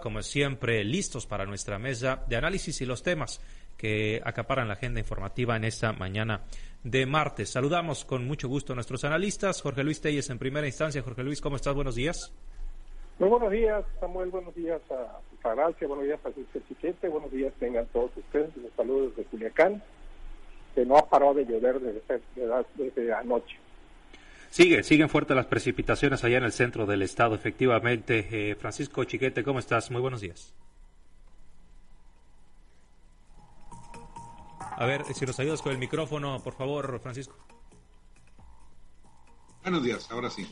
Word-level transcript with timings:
como 0.00 0.22
siempre, 0.22 0.82
listos 0.82 1.26
para 1.26 1.44
nuestra 1.44 1.78
mesa 1.78 2.24
de 2.26 2.36
análisis 2.36 2.80
y 2.80 2.86
los 2.86 3.02
temas 3.02 3.38
que 3.76 4.18
acaparan 4.24 4.66
la 4.66 4.72
agenda 4.72 4.98
informativa 4.98 5.56
en 5.56 5.64
esta 5.64 5.92
mañana 5.92 6.40
de 6.82 7.04
martes. 7.04 7.50
Saludamos 7.50 8.06
con 8.06 8.26
mucho 8.26 8.48
gusto 8.48 8.72
a 8.72 8.76
nuestros 8.76 9.04
analistas. 9.04 9.60
Jorge 9.60 9.84
Luis 9.84 10.00
Telles 10.00 10.30
en 10.30 10.38
primera 10.38 10.66
instancia. 10.66 11.02
Jorge 11.02 11.22
Luis, 11.22 11.42
¿cómo 11.42 11.56
estás? 11.56 11.74
Buenos 11.74 11.96
días. 11.96 12.32
Muy 13.18 13.28
buenos 13.28 13.50
días, 13.50 13.84
Samuel. 14.00 14.30
Buenos 14.30 14.54
días 14.54 14.80
a 14.90 15.54
Gracia. 15.54 15.86
Buenos 15.86 16.06
días 16.06 16.18
a 16.18 16.22
Francisco 16.22 16.60
Chiquete. 16.66 17.08
Buenos 17.10 17.30
días 17.30 17.52
tengan 17.60 17.84
todos 17.88 18.10
ustedes. 18.16 18.56
Los 18.56 18.72
saludos 18.72 19.14
desde 19.14 19.28
Culiacán, 19.28 19.82
que 20.74 20.86
no 20.86 20.96
ha 20.96 21.10
parado 21.10 21.34
de 21.34 21.44
llover 21.44 21.78
desde, 21.78 22.22
desde 22.76 23.12
anoche. 23.12 23.58
Sigue, 24.54 24.84
siguen 24.84 25.08
fuertes 25.08 25.34
las 25.34 25.46
precipitaciones 25.46 26.22
allá 26.22 26.38
en 26.38 26.44
el 26.44 26.52
centro 26.52 26.86
del 26.86 27.02
estado, 27.02 27.34
efectivamente. 27.34 28.28
Eh, 28.30 28.54
Francisco 28.54 29.02
Chiquete, 29.02 29.42
¿cómo 29.42 29.58
estás? 29.58 29.90
Muy 29.90 30.00
buenos 30.00 30.20
días. 30.20 30.54
A 34.60 34.86
ver, 34.86 35.02
si 35.12 35.26
nos 35.26 35.40
ayudas 35.40 35.60
con 35.60 35.72
el 35.72 35.78
micrófono, 35.78 36.40
por 36.40 36.54
favor, 36.54 37.00
Francisco. 37.00 37.36
Buenos 39.62 39.82
días, 39.82 40.08
ahora 40.12 40.30
sí. 40.30 40.46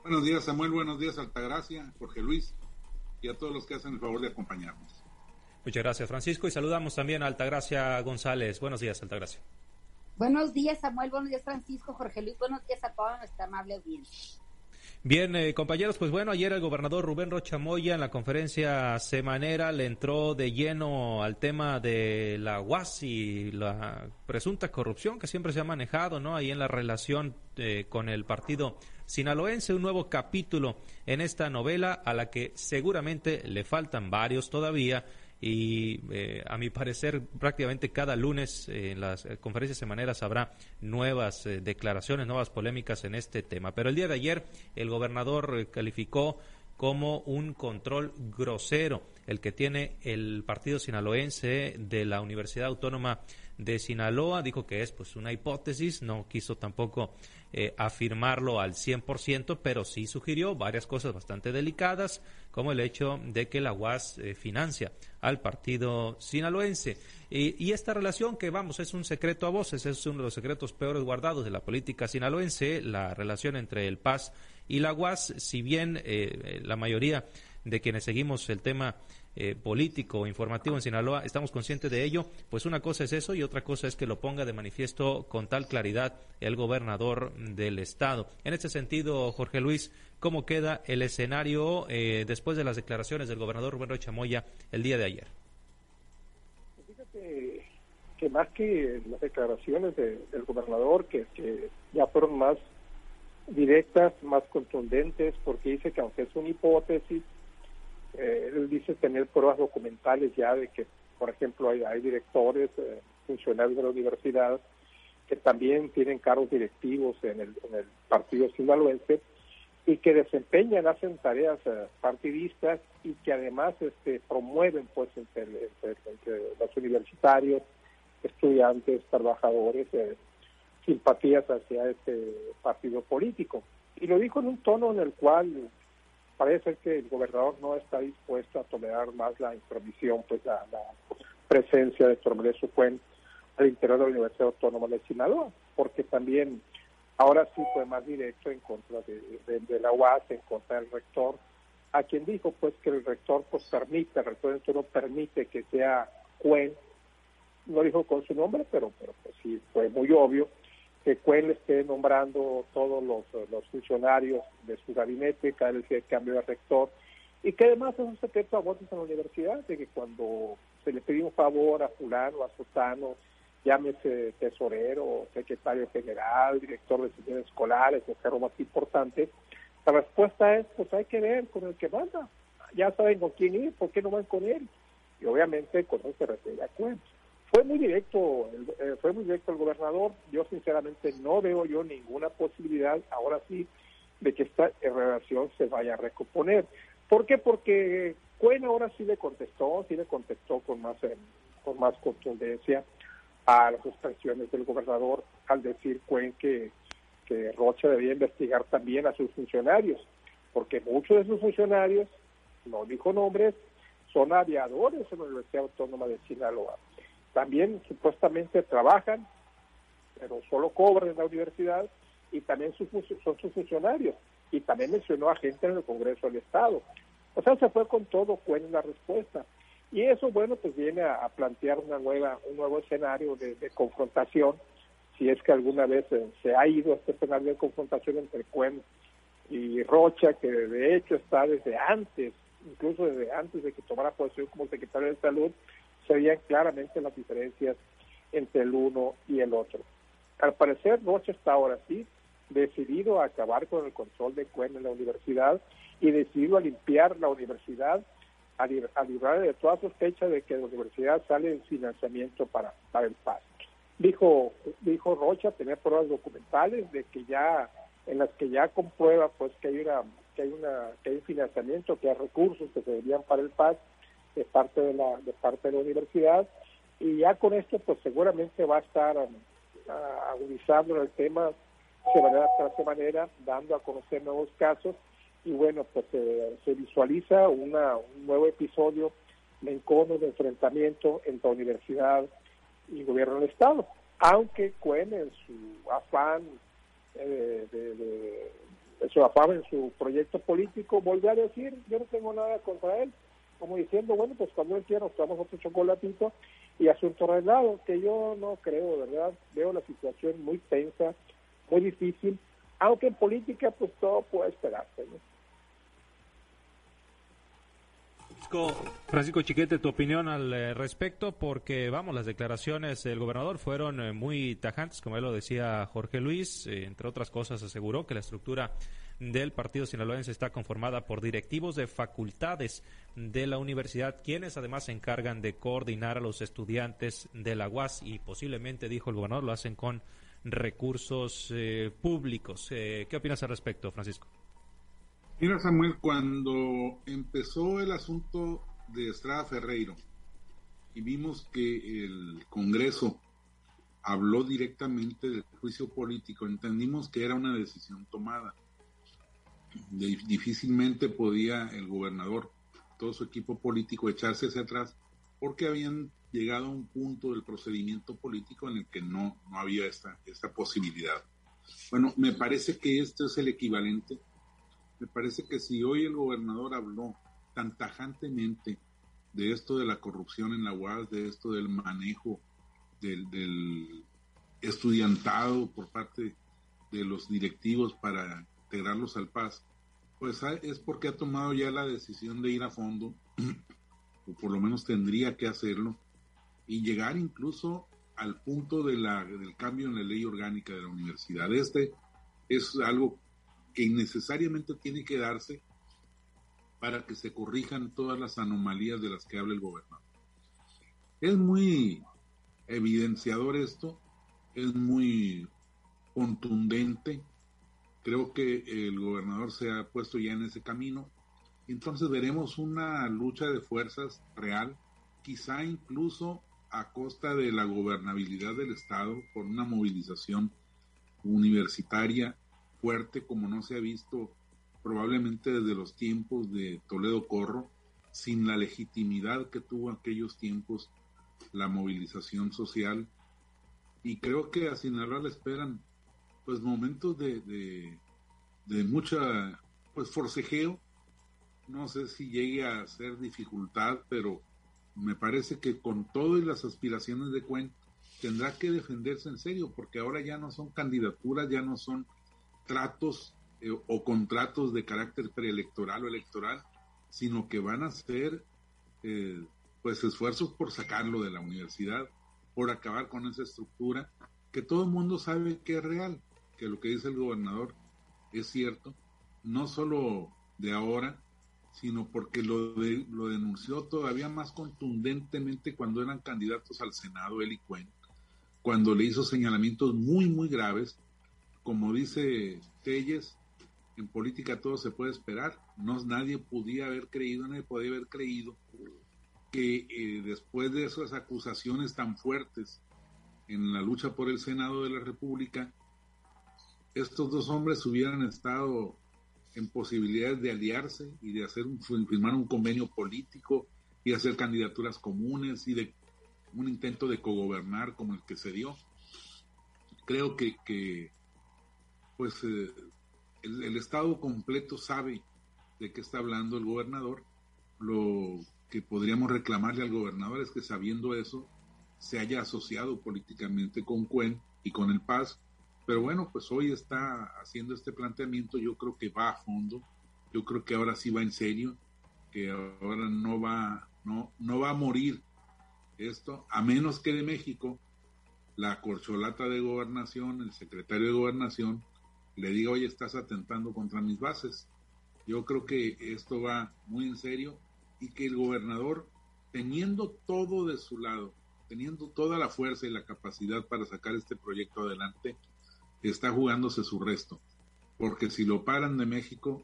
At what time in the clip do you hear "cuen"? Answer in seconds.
142.74-143.00, 156.38-156.74, 161.18-161.50, 198.38-198.64, 206.06-206.32, 238.44-238.82, 254.46-254.76, 294.80-295.12, 457.42-457.72, 487.58-487.88, 534.04-534.40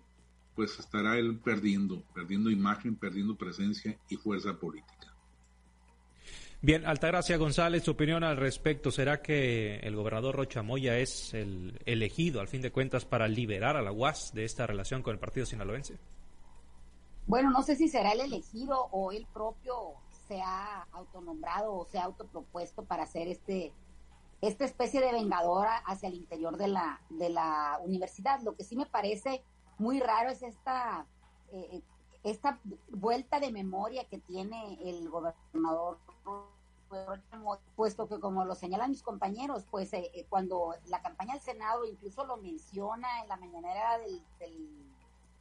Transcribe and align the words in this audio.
pues 0.54 0.78
estará 0.78 1.18
él 1.18 1.38
perdiendo, 1.38 2.02
perdiendo 2.14 2.50
imagen, 2.50 2.96
perdiendo 2.96 3.36
presencia 3.36 3.98
y 4.08 4.16
fuerza 4.16 4.58
política. 4.58 5.14
Bien, 6.62 6.84
Altagracia 6.86 7.38
González, 7.38 7.84
su 7.84 7.92
opinión 7.92 8.22
al 8.22 8.36
respecto. 8.36 8.90
¿Será 8.90 9.22
que 9.22 9.76
el 9.76 9.96
gobernador 9.96 10.36
Rocha 10.36 10.62
Moya 10.62 10.98
es 10.98 11.32
el 11.32 11.80
elegido, 11.86 12.40
al 12.40 12.48
fin 12.48 12.60
de 12.60 12.70
cuentas, 12.70 13.06
para 13.06 13.26
liberar 13.28 13.78
a 13.78 13.82
la 13.82 13.92
UAS 13.92 14.34
de 14.34 14.44
esta 14.44 14.66
relación 14.66 15.02
con 15.02 15.14
el 15.14 15.18
partido 15.18 15.46
sinaloense? 15.46 15.98
Bueno, 17.26 17.50
no 17.50 17.62
sé 17.62 17.76
si 17.76 17.88
será 17.88 18.12
el 18.12 18.20
elegido 18.20 18.88
o 18.90 19.10
él 19.12 19.26
propio 19.32 19.94
se 20.28 20.40
ha 20.42 20.82
autonombrado 20.92 21.72
o 21.72 21.86
se 21.86 21.98
ha 21.98 22.04
autopropuesto 22.04 22.84
para 22.84 23.04
hacer 23.04 23.28
este 23.28 23.72
esta 24.40 24.64
especie 24.64 25.00
de 25.00 25.12
vengadora 25.12 25.76
hacia 25.86 26.08
el 26.08 26.14
interior 26.14 26.56
de 26.56 26.68
la, 26.68 27.00
de 27.10 27.28
la 27.28 27.78
universidad. 27.84 28.40
Lo 28.40 28.56
que 28.56 28.64
sí 28.64 28.76
me 28.76 28.86
parece 28.86 29.42
muy 29.78 30.00
raro 30.00 30.30
es 30.30 30.42
esta, 30.42 31.06
eh, 31.52 31.82
esta 32.22 32.58
vuelta 32.90 33.40
de 33.40 33.52
memoria 33.52 34.04
que 34.04 34.18
tiene 34.18 34.78
el 34.82 35.08
gobernador 35.08 35.98
puesto 37.76 38.08
que 38.08 38.18
como 38.18 38.44
lo 38.44 38.54
señalan 38.54 38.90
mis 38.90 39.02
compañeros, 39.02 39.64
pues 39.70 39.92
eh, 39.92 40.10
eh, 40.12 40.26
cuando 40.28 40.74
la 40.86 41.00
campaña 41.00 41.34
del 41.34 41.42
Senado 41.42 41.84
incluso 41.84 42.24
lo 42.24 42.36
menciona 42.36 43.22
en 43.22 43.28
la 43.28 43.36
mañanera 43.36 43.98
del, 43.98 44.20
del 44.40 44.68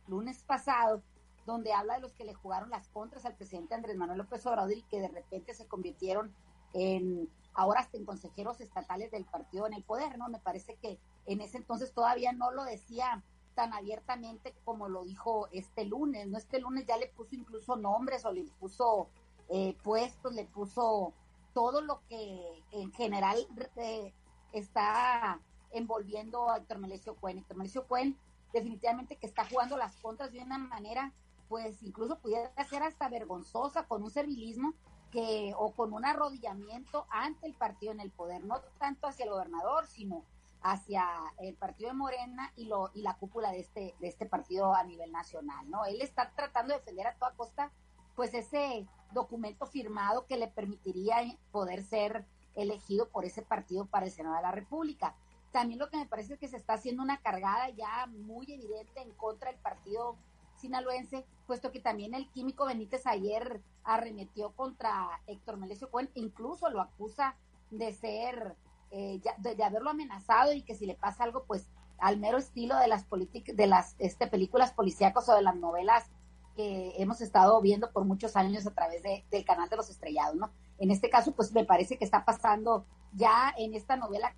lunes 0.08 0.44
pasado, 0.44 1.02
donde 1.46 1.74
habla 1.74 1.96
de 1.96 2.02
los 2.02 2.14
que 2.14 2.24
le 2.24 2.36
jugaron 2.36 2.70
las 2.70 2.88
contras 2.90 3.26
al 3.26 3.36
presidente 3.36 3.74
Andrés 3.74 3.98
Manuel 3.98 4.20
López 4.20 4.46
Obrador 4.46 4.74
y 4.74 4.84
que 4.84 5.02
de 5.02 5.08
repente 5.08 5.56
se 5.56 5.68
convirtieron 5.68 6.32
en 6.74 7.30
ahora 7.54 7.82
hasta 7.82 7.98
en 7.98 8.06
consejeros 8.06 8.62
estatales 8.62 9.12
del 9.12 9.26
partido 9.26 9.68
en 9.68 9.74
el 9.74 9.84
poder, 9.84 10.18
¿no? 10.18 10.30
Me 10.30 10.40
parece 10.40 10.76
que 10.76 10.98
en 11.26 11.42
ese 11.42 11.58
entonces 11.58 11.94
todavía 11.94 12.32
no 12.32 12.52
lo 12.52 12.64
decía 12.64 13.22
tan 13.56 13.74
abiertamente 13.74 14.54
como 14.64 14.88
lo 14.88 15.04
dijo 15.04 15.50
este 15.52 15.84
lunes, 15.84 16.28
¿no? 16.28 16.38
Este 16.38 16.60
lunes 16.60 16.86
ya 16.86 16.98
le 16.98 17.08
puso 17.08 17.36
incluso 17.36 17.76
nombres 17.76 18.24
o 18.24 18.32
le 18.32 18.46
puso 18.60 19.10
eh, 19.50 19.76
puestos, 19.84 20.34
le 20.34 20.46
puso 20.46 21.14
todo 21.54 21.82
lo 21.82 22.02
que 22.08 22.64
en 22.72 22.94
general 22.94 23.46
eh, 23.76 24.14
está 24.54 25.40
envolviendo 25.72 26.50
a 26.50 26.58
Héctor 26.58 26.78
Melesio 26.78 27.16
Cuen. 27.16 27.40
Héctor 27.40 27.58
Melesio 27.58 27.88
Cuen 27.88 28.18
definitivamente 28.54 29.18
que 29.18 29.28
está 29.28 29.46
jugando 29.46 29.76
las 29.76 29.96
contras 29.98 30.32
de 30.32 30.40
una 30.40 30.58
manera 30.58 31.12
pues 31.50 31.82
incluso 31.84 32.20
pudiera 32.20 32.52
ser 32.66 32.84
hasta 32.84 33.10
vergonzosa 33.10 33.86
con 33.86 34.04
un 34.04 34.12
servilismo 34.12 34.74
que 35.12 35.54
o 35.58 35.72
con 35.72 35.94
un 35.94 36.06
arrodillamiento 36.06 37.06
ante 37.10 37.48
el 37.48 37.54
partido 37.54 37.92
en 37.92 38.00
el 38.00 38.12
poder, 38.12 38.44
no 38.44 38.60
tanto 38.78 39.08
hacia 39.08 39.26
el 39.26 39.32
gobernador, 39.32 39.88
sino 39.88 40.24
hacia 40.62 41.08
el 41.40 41.56
partido 41.56 41.90
de 41.90 41.96
Morena 41.96 42.52
y 42.56 42.66
lo 42.66 42.92
y 42.94 43.02
la 43.02 43.16
cúpula 43.16 43.52
de 43.52 43.62
este 43.62 43.96
de 44.00 44.08
este 44.08 44.26
partido 44.26 44.76
a 44.76 44.84
nivel 44.84 45.12
nacional, 45.12 45.70
¿no? 45.70 45.86
Él 45.86 46.02
está 46.02 46.32
tratando 46.36 46.74
de 46.74 46.80
defender 46.80 47.08
a 47.08 47.16
toda 47.16 47.34
costa 47.34 47.72
pues 48.16 48.34
ese 48.34 48.86
documento 49.14 49.66
firmado 49.66 50.26
que 50.26 50.38
le 50.38 50.50
permitiría 50.50 51.18
poder 51.52 51.84
ser 51.84 52.26
elegido 52.56 53.08
por 53.08 53.24
ese 53.24 53.42
partido 53.42 53.86
para 53.86 54.06
el 54.06 54.12
Senado 54.12 54.36
de 54.36 54.42
la 54.42 54.52
República. 54.52 55.16
También 55.52 55.80
lo 55.80 55.90
que 55.90 55.98
me 55.98 56.06
parece 56.06 56.34
es 56.34 56.40
que 56.40 56.48
se 56.48 56.58
está 56.58 56.74
haciendo 56.74 57.02
una 57.02 57.22
cargada 57.22 57.70
ya 57.70 58.08
muy 58.08 58.52
evidente 58.52 59.02
en 59.02 59.12
contra 59.12 59.52
del 59.52 59.60
partido 59.62 60.18
sinaloense, 60.60 61.26
puesto 61.48 61.72
que 61.72 61.80
también 61.80 62.14
el 62.14 62.30
químico 62.30 62.66
Benítez 62.66 63.06
ayer 63.08 63.62
arremetió 63.84 64.52
contra 64.52 65.22
Héctor 65.28 65.58
Melesio 65.58 65.90
Cuen, 65.90 66.10
incluso 66.16 66.70
lo 66.70 66.82
acusa 66.82 67.36
de 67.72 67.94
ser, 67.94 68.56
eh, 68.92 69.22
de, 69.38 69.64
haberlo 69.64 69.90
amenazado 69.90 70.54
y 70.54 70.62
que 70.62 70.76
si 70.76 70.86
le 70.86 70.96
pasa 70.96 71.24
algo, 71.24 71.44
pues 71.46 71.68
al 71.98 72.18
mero 72.18 72.38
estilo 72.38 72.78
de 72.78 72.88
las 72.88 73.06
de 73.10 73.68
las 73.68 73.96
este, 74.00 74.28
películas 74.28 74.72
policíacas 74.74 75.28
o 75.28 75.36
de 75.36 75.42
las 75.42 75.56
novelas 75.56 76.10
que 76.56 76.94
hemos 76.98 77.22
estado 77.22 77.60
viendo 77.62 77.92
por 77.92 78.06
muchos 78.06 78.36
años 78.36 78.66
a 78.68 78.74
través 78.74 79.04
del 79.04 79.46
canal 79.46 79.70
de 79.70 79.78
los 79.78 79.90
estrellados, 79.90 80.36
¿no? 80.36 80.52
En 80.78 80.92
este 80.92 81.10
caso, 81.10 81.34
pues 81.34 81.52
me 81.54 81.66
parece 81.66 81.98
que 81.98 82.06
está 82.06 82.26
pasando 82.26 82.86
ya 83.14 83.54
en 83.58 83.74
esta 83.74 83.96
novela 83.96 84.36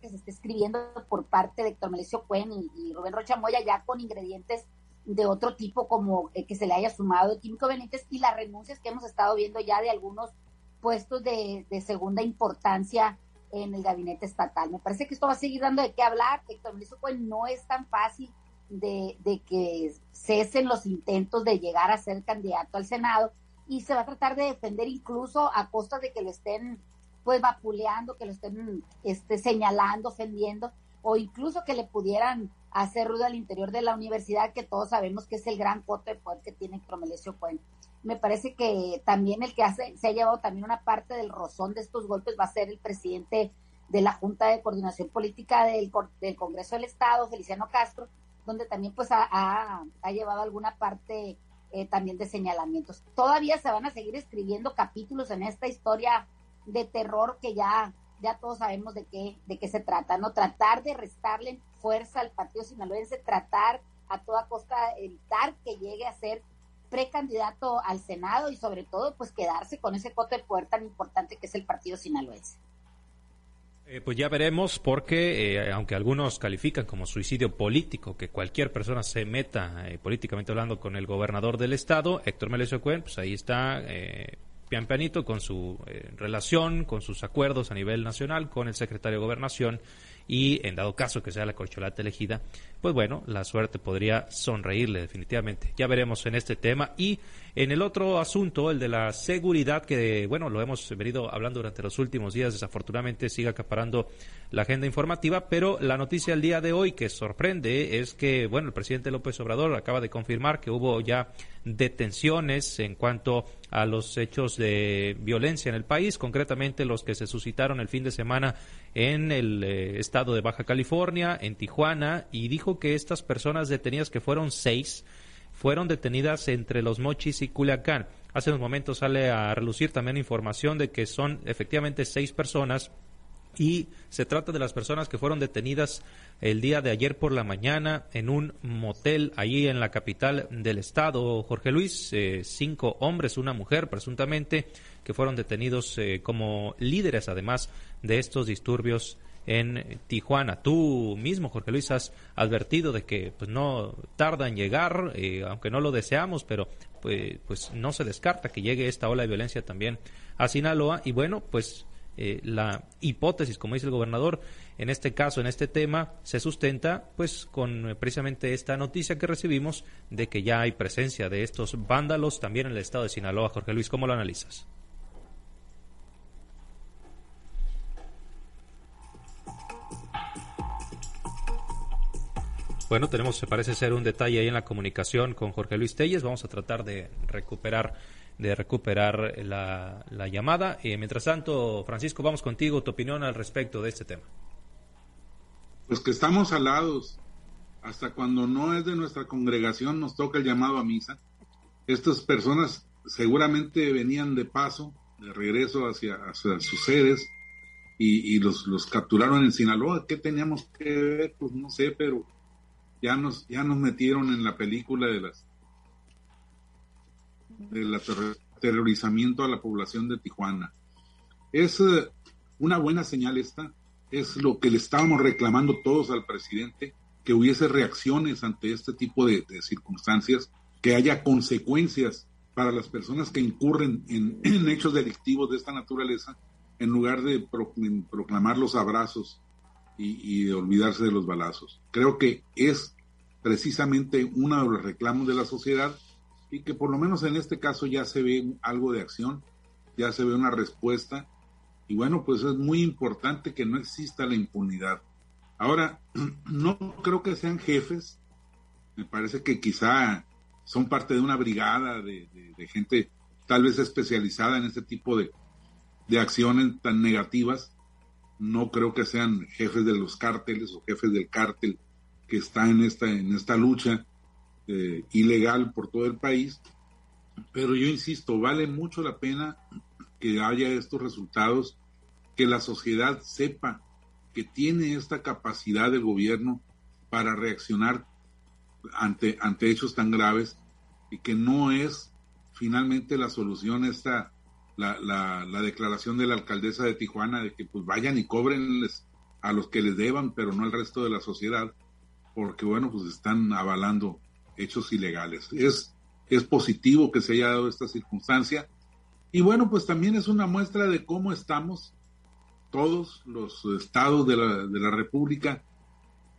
que 0.00 0.08
se 0.08 0.16
está 0.16 0.30
escribiendo 0.30 0.78
por 1.08 1.24
parte 1.24 1.62
de 1.62 1.70
Héctor 1.70 1.90
Melesio 1.90 2.24
Cuen 2.24 2.52
y, 2.52 2.70
y 2.76 2.92
Rubén 2.92 3.12
Rocha 3.12 3.36
Moya, 3.36 3.60
ya 3.64 3.84
con 3.84 4.00
ingredientes 4.00 4.66
de 5.04 5.26
otro 5.26 5.56
tipo 5.56 5.88
como 5.88 6.30
eh, 6.34 6.44
que 6.46 6.54
se 6.54 6.66
le 6.66 6.74
haya 6.74 6.90
sumado 6.90 7.40
Químico 7.40 7.66
Benítez 7.66 8.06
y 8.10 8.18
las 8.18 8.36
renuncias 8.36 8.78
que 8.78 8.90
hemos 8.90 9.04
estado 9.04 9.34
viendo 9.34 9.60
ya 9.60 9.80
de 9.80 9.90
algunos 9.90 10.30
puestos 10.80 11.22
de, 11.22 11.66
segunda 11.84 12.22
importancia 12.22 13.18
en 13.52 13.74
el 13.74 13.82
gabinete 13.82 14.26
estatal. 14.26 14.70
Me 14.70 14.78
parece 14.78 15.06
que 15.06 15.14
esto 15.14 15.26
va 15.26 15.34
a 15.34 15.36
seguir 15.36 15.60
dando 15.60 15.82
de 15.82 15.92
qué 15.92 16.02
hablar. 16.02 16.42
Héctor 16.48 16.74
Luis 16.74 16.94
pues 17.00 17.18
no 17.20 17.46
es 17.46 17.66
tan 17.66 17.86
fácil 17.86 18.32
de, 18.68 19.16
de, 19.20 19.40
que 19.40 19.94
cesen 20.12 20.66
los 20.66 20.86
intentos 20.86 21.44
de 21.44 21.58
llegar 21.58 21.90
a 21.90 21.98
ser 21.98 22.24
candidato 22.24 22.78
al 22.78 22.86
Senado 22.86 23.32
y 23.68 23.82
se 23.82 23.94
va 23.94 24.00
a 24.00 24.06
tratar 24.06 24.34
de 24.34 24.44
defender 24.44 24.88
incluso 24.88 25.50
a 25.54 25.70
costa 25.70 25.98
de 25.98 26.12
que 26.12 26.22
lo 26.22 26.30
estén 26.30 26.80
pues 27.24 27.40
vapuleando, 27.40 28.16
que 28.16 28.26
lo 28.26 28.32
estén 28.32 28.84
este, 29.04 29.38
señalando, 29.38 30.08
ofendiendo 30.08 30.72
o 31.02 31.16
incluso 31.16 31.64
que 31.64 31.74
le 31.74 31.84
pudieran 31.84 32.50
hacer 32.70 33.08
ruido 33.08 33.26
al 33.26 33.34
interior 33.34 33.70
de 33.70 33.82
la 33.82 33.94
universidad, 33.94 34.52
que 34.52 34.62
todos 34.62 34.90
sabemos 34.90 35.26
que 35.26 35.36
es 35.36 35.46
el 35.46 35.58
gran 35.58 35.82
coto 35.82 36.04
de 36.06 36.16
poder 36.16 36.40
que 36.42 36.52
tiene 36.52 36.80
Cromelesio 36.86 37.36
Cuen. 37.38 37.60
Me 38.02 38.16
parece 38.16 38.54
que 38.54 39.02
también 39.04 39.42
el 39.42 39.54
que 39.54 39.62
hace, 39.62 39.96
se 39.96 40.08
ha 40.08 40.12
llevado 40.12 40.38
también 40.38 40.64
una 40.64 40.82
parte 40.82 41.14
del 41.14 41.28
rozón 41.28 41.74
de 41.74 41.82
estos 41.82 42.06
golpes 42.06 42.36
va 42.38 42.44
a 42.44 42.52
ser 42.52 42.68
el 42.68 42.78
presidente 42.78 43.52
de 43.88 44.00
la 44.00 44.12
Junta 44.14 44.46
de 44.46 44.62
Coordinación 44.62 45.08
Política 45.08 45.64
del, 45.64 45.92
del 46.20 46.34
Congreso 46.34 46.76
del 46.76 46.84
Estado, 46.84 47.28
Feliciano 47.28 47.68
Castro, 47.70 48.08
donde 48.46 48.64
también 48.64 48.94
pues 48.94 49.12
ha, 49.12 49.28
ha, 49.30 50.10
llevado 50.10 50.40
alguna 50.40 50.76
parte 50.76 51.38
eh, 51.70 51.86
también 51.86 52.16
de 52.16 52.26
señalamientos. 52.26 53.04
Todavía 53.14 53.58
se 53.58 53.70
van 53.70 53.86
a 53.86 53.90
seguir 53.90 54.16
escribiendo 54.16 54.74
capítulos 54.74 55.30
en 55.30 55.42
esta 55.42 55.68
historia 55.68 56.26
de 56.66 56.84
terror 56.84 57.38
que 57.40 57.54
ya 57.54 57.92
ya 58.22 58.38
todos 58.38 58.58
sabemos 58.58 58.94
de 58.94 59.04
qué, 59.04 59.36
de 59.46 59.58
qué 59.58 59.68
se 59.68 59.80
trata, 59.80 60.16
¿no? 60.16 60.32
Tratar 60.32 60.82
de 60.82 60.94
restarle 60.94 61.60
fuerza 61.80 62.20
al 62.20 62.30
partido 62.30 62.64
sinaloense, 62.64 63.18
tratar 63.18 63.82
a 64.08 64.22
toda 64.22 64.46
costa 64.46 64.76
evitar 64.98 65.54
que 65.64 65.76
llegue 65.76 66.06
a 66.06 66.12
ser 66.12 66.42
precandidato 66.90 67.80
al 67.84 67.98
Senado 67.98 68.50
y 68.50 68.56
sobre 68.56 68.84
todo 68.84 69.16
pues 69.16 69.32
quedarse 69.32 69.78
con 69.78 69.94
ese 69.94 70.12
coto 70.12 70.36
de 70.36 70.44
poder 70.44 70.66
tan 70.66 70.84
importante 70.84 71.36
que 71.36 71.46
es 71.46 71.54
el 71.54 71.64
partido 71.64 71.96
sinaloense. 71.96 72.58
Eh, 73.86 74.00
pues 74.00 74.16
ya 74.16 74.28
veremos 74.28 74.78
porque 74.78 75.56
eh, 75.56 75.72
aunque 75.72 75.94
algunos 75.94 76.38
califican 76.38 76.86
como 76.86 77.04
suicidio 77.04 77.56
político 77.56 78.16
que 78.16 78.28
cualquier 78.28 78.72
persona 78.72 79.02
se 79.02 79.24
meta 79.24 79.88
eh, 79.88 79.98
políticamente 79.98 80.52
hablando 80.52 80.78
con 80.78 80.94
el 80.94 81.06
gobernador 81.06 81.58
del 81.58 81.72
estado, 81.72 82.22
Héctor 82.24 82.50
Melesio 82.50 82.80
Cuen, 82.80 83.02
pues 83.02 83.18
ahí 83.18 83.32
está 83.32 83.82
pian 84.72 84.86
con 85.26 85.42
su 85.42 85.78
relación, 86.16 86.86
con 86.86 87.02
sus 87.02 87.24
acuerdos 87.24 87.70
a 87.70 87.74
nivel 87.74 88.02
nacional 88.02 88.48
con 88.48 88.68
el 88.68 88.74
secretario 88.74 89.18
de 89.18 89.22
Gobernación 89.22 89.82
y 90.26 90.66
en 90.66 90.76
dado 90.76 90.96
caso 90.96 91.22
que 91.22 91.30
sea 91.30 91.44
la 91.44 91.52
corcholata 91.52 92.00
elegida, 92.00 92.40
pues 92.82 92.94
bueno, 92.94 93.22
la 93.26 93.44
suerte 93.44 93.78
podría 93.78 94.28
sonreírle 94.30 95.00
definitivamente. 95.00 95.72
Ya 95.76 95.86
veremos 95.86 96.26
en 96.26 96.34
este 96.34 96.56
tema 96.56 96.92
y 96.96 97.20
en 97.54 97.70
el 97.70 97.80
otro 97.80 98.18
asunto, 98.18 98.70
el 98.70 98.80
de 98.80 98.88
la 98.88 99.12
seguridad, 99.12 99.84
que 99.84 100.26
bueno, 100.26 100.50
lo 100.50 100.60
hemos 100.60 100.88
venido 100.96 101.32
hablando 101.32 101.60
durante 101.60 101.82
los 101.82 101.98
últimos 102.00 102.34
días, 102.34 102.54
desafortunadamente 102.54 103.28
sigue 103.28 103.48
acaparando 103.48 104.08
la 104.50 104.62
agenda 104.62 104.86
informativa, 104.86 105.48
pero 105.48 105.78
la 105.80 105.96
noticia 105.96 106.32
del 106.32 106.42
día 106.42 106.60
de 106.60 106.72
hoy 106.72 106.92
que 106.92 107.08
sorprende 107.08 108.00
es 108.00 108.14
que, 108.14 108.46
bueno, 108.46 108.68
el 108.68 108.74
presidente 108.74 109.10
López 109.10 109.38
Obrador 109.40 109.74
acaba 109.74 110.00
de 110.00 110.10
confirmar 110.10 110.60
que 110.60 110.70
hubo 110.70 111.00
ya 111.00 111.32
detenciones 111.64 112.80
en 112.80 112.96
cuanto 112.96 113.46
a 113.70 113.86
los 113.86 114.16
hechos 114.18 114.56
de 114.56 115.16
violencia 115.20 115.68
en 115.68 115.74
el 115.74 115.84
país, 115.84 116.18
concretamente 116.18 116.84
los 116.84 117.04
que 117.04 117.14
se 117.14 117.26
suscitaron 117.26 117.80
el 117.80 117.88
fin 117.88 118.04
de 118.04 118.10
semana 118.10 118.56
en 118.94 119.32
el 119.32 119.64
eh, 119.64 119.98
estado 119.98 120.34
de 120.34 120.40
Baja 120.42 120.64
California, 120.64 121.38
en 121.40 121.54
Tijuana, 121.54 122.26
y 122.32 122.48
dijo 122.48 122.71
que 122.78 122.94
estas 122.94 123.22
personas 123.22 123.68
detenidas, 123.68 124.10
que 124.10 124.20
fueron 124.20 124.50
seis, 124.50 125.04
fueron 125.52 125.88
detenidas 125.88 126.48
entre 126.48 126.82
Los 126.82 126.98
Mochis 126.98 127.42
y 127.42 127.48
Culiacán. 127.48 128.08
Hace 128.32 128.50
unos 128.50 128.60
momentos 128.60 128.98
sale 128.98 129.30
a 129.30 129.54
relucir 129.54 129.92
también 129.92 130.16
información 130.16 130.78
de 130.78 130.90
que 130.90 131.06
son 131.06 131.40
efectivamente 131.44 132.04
seis 132.04 132.32
personas 132.32 132.90
y 133.56 133.88
se 134.08 134.24
trata 134.24 134.52
de 134.52 134.58
las 134.58 134.72
personas 134.72 135.08
que 135.08 135.18
fueron 135.18 135.38
detenidas 135.38 136.02
el 136.40 136.60
día 136.60 136.80
de 136.80 136.90
ayer 136.90 137.18
por 137.18 137.32
la 137.32 137.44
mañana 137.44 138.06
en 138.12 138.30
un 138.30 138.54
motel 138.62 139.32
allí 139.36 139.68
en 139.68 139.78
la 139.78 139.90
capital 139.90 140.48
del 140.50 140.78
estado, 140.78 141.42
Jorge 141.42 141.70
Luis, 141.70 142.12
eh, 142.12 142.42
cinco 142.44 142.96
hombres, 143.00 143.36
una 143.36 143.52
mujer 143.52 143.90
presuntamente, 143.90 144.68
que 145.04 145.14
fueron 145.14 145.36
detenidos 145.36 145.98
eh, 145.98 146.20
como 146.22 146.74
líderes 146.78 147.28
además 147.28 147.68
de 148.02 148.18
estos 148.18 148.46
disturbios 148.46 149.18
en 149.46 150.00
Tijuana. 150.06 150.62
Tú 150.62 151.16
mismo, 151.18 151.48
Jorge 151.48 151.70
Luis, 151.70 151.90
has 151.90 152.12
advertido 152.34 152.92
de 152.92 153.04
que 153.04 153.32
pues 153.36 153.50
no 153.50 153.96
tarda 154.16 154.48
en 154.48 154.56
llegar, 154.56 155.12
eh, 155.14 155.44
aunque 155.46 155.70
no 155.70 155.80
lo 155.80 155.90
deseamos, 155.90 156.44
pero 156.44 156.68
pues, 157.00 157.38
pues 157.46 157.72
no 157.74 157.92
se 157.92 158.04
descarta 158.04 158.48
que 158.48 158.62
llegue 158.62 158.88
esta 158.88 159.08
ola 159.08 159.22
de 159.22 159.28
violencia 159.28 159.64
también 159.64 159.98
a 160.36 160.48
Sinaloa 160.48 161.02
y 161.04 161.12
bueno, 161.12 161.40
pues 161.40 161.86
eh, 162.16 162.40
la 162.44 162.84
hipótesis, 163.00 163.58
como 163.58 163.74
dice 163.74 163.86
el 163.86 163.92
gobernador, 163.92 164.40
en 164.78 164.90
este 164.90 165.14
caso, 165.14 165.40
en 165.40 165.46
este 165.46 165.66
tema, 165.66 166.14
se 166.22 166.40
sustenta 166.40 167.10
pues 167.16 167.46
con 167.46 167.90
eh, 167.90 167.94
precisamente 167.94 168.52
esta 168.52 168.76
noticia 168.76 169.18
que 169.18 169.26
recibimos 169.26 169.84
de 170.10 170.28
que 170.28 170.42
ya 170.42 170.60
hay 170.60 170.72
presencia 170.72 171.28
de 171.28 171.42
estos 171.42 171.86
vándalos 171.86 172.38
también 172.40 172.66
en 172.66 172.72
el 172.72 172.78
estado 172.78 173.04
de 173.04 173.10
Sinaloa. 173.10 173.48
Jorge 173.48 173.72
Luis, 173.72 173.88
¿cómo 173.88 174.06
lo 174.06 174.12
analizas? 174.12 174.66
Bueno, 182.92 183.08
tenemos, 183.08 183.38
se 183.38 183.46
parece 183.46 183.74
ser 183.74 183.94
un 183.94 184.04
detalle 184.04 184.38
ahí 184.38 184.48
en 184.48 184.52
la 184.52 184.66
comunicación 184.66 185.32
con 185.32 185.52
Jorge 185.52 185.78
Luis 185.78 185.94
Telles. 185.94 186.22
Vamos 186.22 186.44
a 186.44 186.48
tratar 186.48 186.84
de 186.84 187.10
recuperar 187.26 187.94
de 188.36 188.54
recuperar 188.54 189.32
la, 189.38 190.04
la 190.10 190.28
llamada. 190.28 190.78
y 190.82 190.94
mientras 190.98 191.24
tanto, 191.24 191.84
Francisco, 191.86 192.22
vamos 192.22 192.42
contigo, 192.42 192.82
tu 192.82 192.90
opinión 192.90 193.22
al 193.22 193.34
respecto 193.34 193.80
de 193.80 193.88
este 193.88 194.04
tema. 194.04 194.24
Pues 195.88 196.00
que 196.00 196.10
estamos 196.10 196.52
alados. 196.52 197.18
Hasta 197.80 198.10
cuando 198.10 198.46
no 198.46 198.76
es 198.76 198.84
de 198.84 198.94
nuestra 198.94 199.24
congregación 199.24 199.98
nos 199.98 200.14
toca 200.14 200.36
el 200.36 200.44
llamado 200.44 200.76
a 200.76 200.84
misa. 200.84 201.18
Estas 201.86 202.20
personas 202.20 202.86
seguramente 203.06 203.90
venían 203.90 204.34
de 204.34 204.44
paso, 204.44 204.92
de 205.18 205.32
regreso 205.32 205.86
hacia, 205.86 206.18
sus 206.34 206.84
sedes 206.84 207.26
y, 207.98 208.36
y 208.36 208.38
los, 208.38 208.66
los 208.66 208.84
capturaron 208.84 209.44
en 209.44 209.52
Sinaloa. 209.52 210.04
¿Qué 210.06 210.18
teníamos 210.18 210.64
que 210.78 210.94
ver? 210.94 211.34
Pues 211.38 211.52
no 211.52 211.70
sé, 211.70 211.92
pero 211.92 212.26
ya 213.02 213.16
nos, 213.16 213.46
ya 213.48 213.64
nos 213.64 213.76
metieron 213.76 214.32
en 214.32 214.44
la 214.44 214.56
película 214.56 215.08
de 215.08 215.20
las 215.20 215.44
del 217.70 218.00
terrorizamiento 218.60 219.44
a 219.44 219.48
la 219.48 219.60
población 219.60 220.08
de 220.08 220.18
Tijuana. 220.18 220.72
Es 221.52 221.80
eh, 221.80 222.08
una 222.58 222.78
buena 222.78 223.04
señal 223.04 223.36
esta, 223.36 223.72
es 224.10 224.36
lo 224.36 224.58
que 224.58 224.70
le 224.70 224.78
estábamos 224.78 225.20
reclamando 225.20 225.76
todos 225.82 226.10
al 226.10 226.24
presidente, 226.24 226.94
que 227.24 227.34
hubiese 227.34 227.68
reacciones 227.68 228.42
ante 228.44 228.72
este 228.72 228.92
tipo 228.92 229.26
de, 229.26 229.44
circunstancias, 229.60 230.50
que 230.80 230.94
haya 230.94 231.22
consecuencias 231.22 232.28
para 232.54 232.72
las 232.72 232.88
personas 232.88 233.30
que 233.30 233.40
incurren 233.40 234.04
en, 234.08 234.40
hechos 234.68 234.94
delictivos 234.94 235.50
de 235.50 235.56
esta 235.56 235.72
naturaleza, 235.72 236.36
en 236.78 236.90
lugar 236.90 237.22
de 237.22 237.46
proclamar 238.10 238.58
los 238.58 238.74
abrazos 238.74 239.40
y, 240.02 240.44
de 240.44 240.54
olvidarse 240.54 241.04
de 241.04 241.12
los 241.12 241.26
balazos. 241.26 241.80
Creo 241.90 242.18
que 242.18 242.42
es 242.56 242.94
precisamente 243.42 244.24
uno 244.24 244.62
de 244.62 244.68
los 244.68 244.82
reclamos 244.82 245.26
de 245.26 245.34
la 245.34 245.44
sociedad 245.44 245.96
y 246.50 246.62
que 246.62 246.74
por 246.74 246.90
lo 246.90 246.98
menos 246.98 247.22
en 247.22 247.36
este 247.36 247.58
caso 247.58 247.86
ya 247.86 248.04
se 248.04 248.22
ve 248.22 248.54
algo 248.62 248.92
de 248.92 249.00
acción, 249.00 249.42
ya 249.96 250.12
se 250.12 250.24
ve 250.24 250.34
una 250.34 250.50
respuesta 250.50 251.28
y 251.88 251.94
bueno, 251.94 252.24
pues 252.24 252.42
es 252.42 252.56
muy 252.56 252.82
importante 252.82 253.54
que 253.54 253.66
no 253.66 253.78
exista 253.78 254.26
la 254.26 254.34
impunidad. 254.34 255.02
Ahora, 255.58 256.00
no 256.50 256.78
creo 257.02 257.22
que 257.22 257.36
sean 257.36 257.58
jefes, 257.58 258.18
me 258.96 259.04
parece 259.04 259.42
que 259.42 259.60
quizá 259.60 260.24
son 260.64 260.88
parte 260.88 261.14
de 261.14 261.20
una 261.20 261.36
brigada 261.36 262.00
de, 262.00 262.28
gente 262.68 263.10
tal 263.46 263.64
vez 263.64 263.78
especializada 263.78 264.58
en 264.58 264.64
este 264.64 264.82
tipo 264.82 265.16
de, 265.16 265.30
de 266.08 266.20
acciones 266.20 266.80
tan 266.80 267.02
negativas, 267.02 267.74
no 268.42 268.72
creo 268.72 268.92
que 268.92 269.06
sean 269.06 269.46
jefes 269.50 269.84
de 269.84 269.96
los 269.96 270.16
cárteles 270.16 270.72
o 270.72 270.82
jefes 270.84 271.12
del 271.12 271.28
cártel 271.28 271.78
que 272.26 272.38
está 272.38 272.68
en 272.68 272.82
esta, 272.82 273.08
en 273.08 273.32
esta 273.36 273.56
lucha 273.56 274.04
eh, 274.66 275.04
ilegal 275.12 275.72
por 275.72 275.86
todo 275.86 276.06
el 276.06 276.16
país. 276.16 276.60
Pero 277.52 277.76
yo 277.76 277.86
insisto, 277.86 278.40
vale 278.40 278.66
mucho 278.66 279.00
la 279.00 279.18
pena 279.18 279.58
que 280.18 280.40
haya 280.40 280.70
estos 280.70 281.00
resultados, 281.00 281.78
que 282.36 282.46
la 282.46 282.60
sociedad 282.60 283.20
sepa 283.22 283.80
que 284.34 284.42
tiene 284.42 284.94
esta 284.94 285.22
capacidad 285.22 285.92
del 285.92 286.02
gobierno 286.02 286.60
para 287.10 287.36
reaccionar 287.36 288.08
ante, 288.92 289.38
ante 289.40 289.70
hechos 289.70 289.94
tan 289.94 290.10
graves 290.10 290.58
y 291.12 291.18
que 291.18 291.36
no 291.36 291.70
es 291.70 292.12
finalmente 292.54 293.16
la 293.16 293.30
solución 293.30 293.84
esta 293.84 294.32
la, 294.76 294.98
la, 295.00 295.44
la, 295.44 295.62
declaración 295.62 296.16
de 296.18 296.26
la 296.26 296.34
alcaldesa 296.34 296.84
de 296.84 296.94
Tijuana 296.94 297.42
de 297.42 297.52
que 297.54 297.64
pues 297.64 297.84
vayan 297.84 298.18
y 298.18 298.26
cobrenles 298.26 299.06
a 299.40 299.52
los 299.52 299.68
que 299.68 299.82
les 299.82 299.96
deban, 299.96 300.32
pero 300.32 300.52
no 300.52 300.64
al 300.64 300.72
resto 300.72 301.04
de 301.04 301.10
la 301.10 301.20
sociedad, 301.20 301.72
porque 302.34 302.64
bueno, 302.64 302.90
pues 302.90 303.04
están 303.06 303.52
avalando 303.52 304.18
hechos 304.56 304.92
ilegales. 304.92 305.48
Es, 305.52 305.94
es 306.28 306.44
positivo 306.44 307.10
que 307.10 307.20
se 307.20 307.34
haya 307.34 307.48
dado 307.48 307.68
esta 307.68 307.88
circunstancia 307.88 308.68
y 309.30 309.40
bueno, 309.40 309.70
pues 309.70 309.86
también 309.86 310.14
es 310.14 310.28
una 310.28 310.46
muestra 310.46 310.86
de 310.86 311.04
cómo 311.04 311.32
estamos 311.32 311.94
todos 312.70 313.22
los 313.26 313.64
estados 313.78 314.26
de 314.26 314.36
la, 314.36 314.66
de 314.66 314.80
la 314.80 314.90
República 314.90 315.62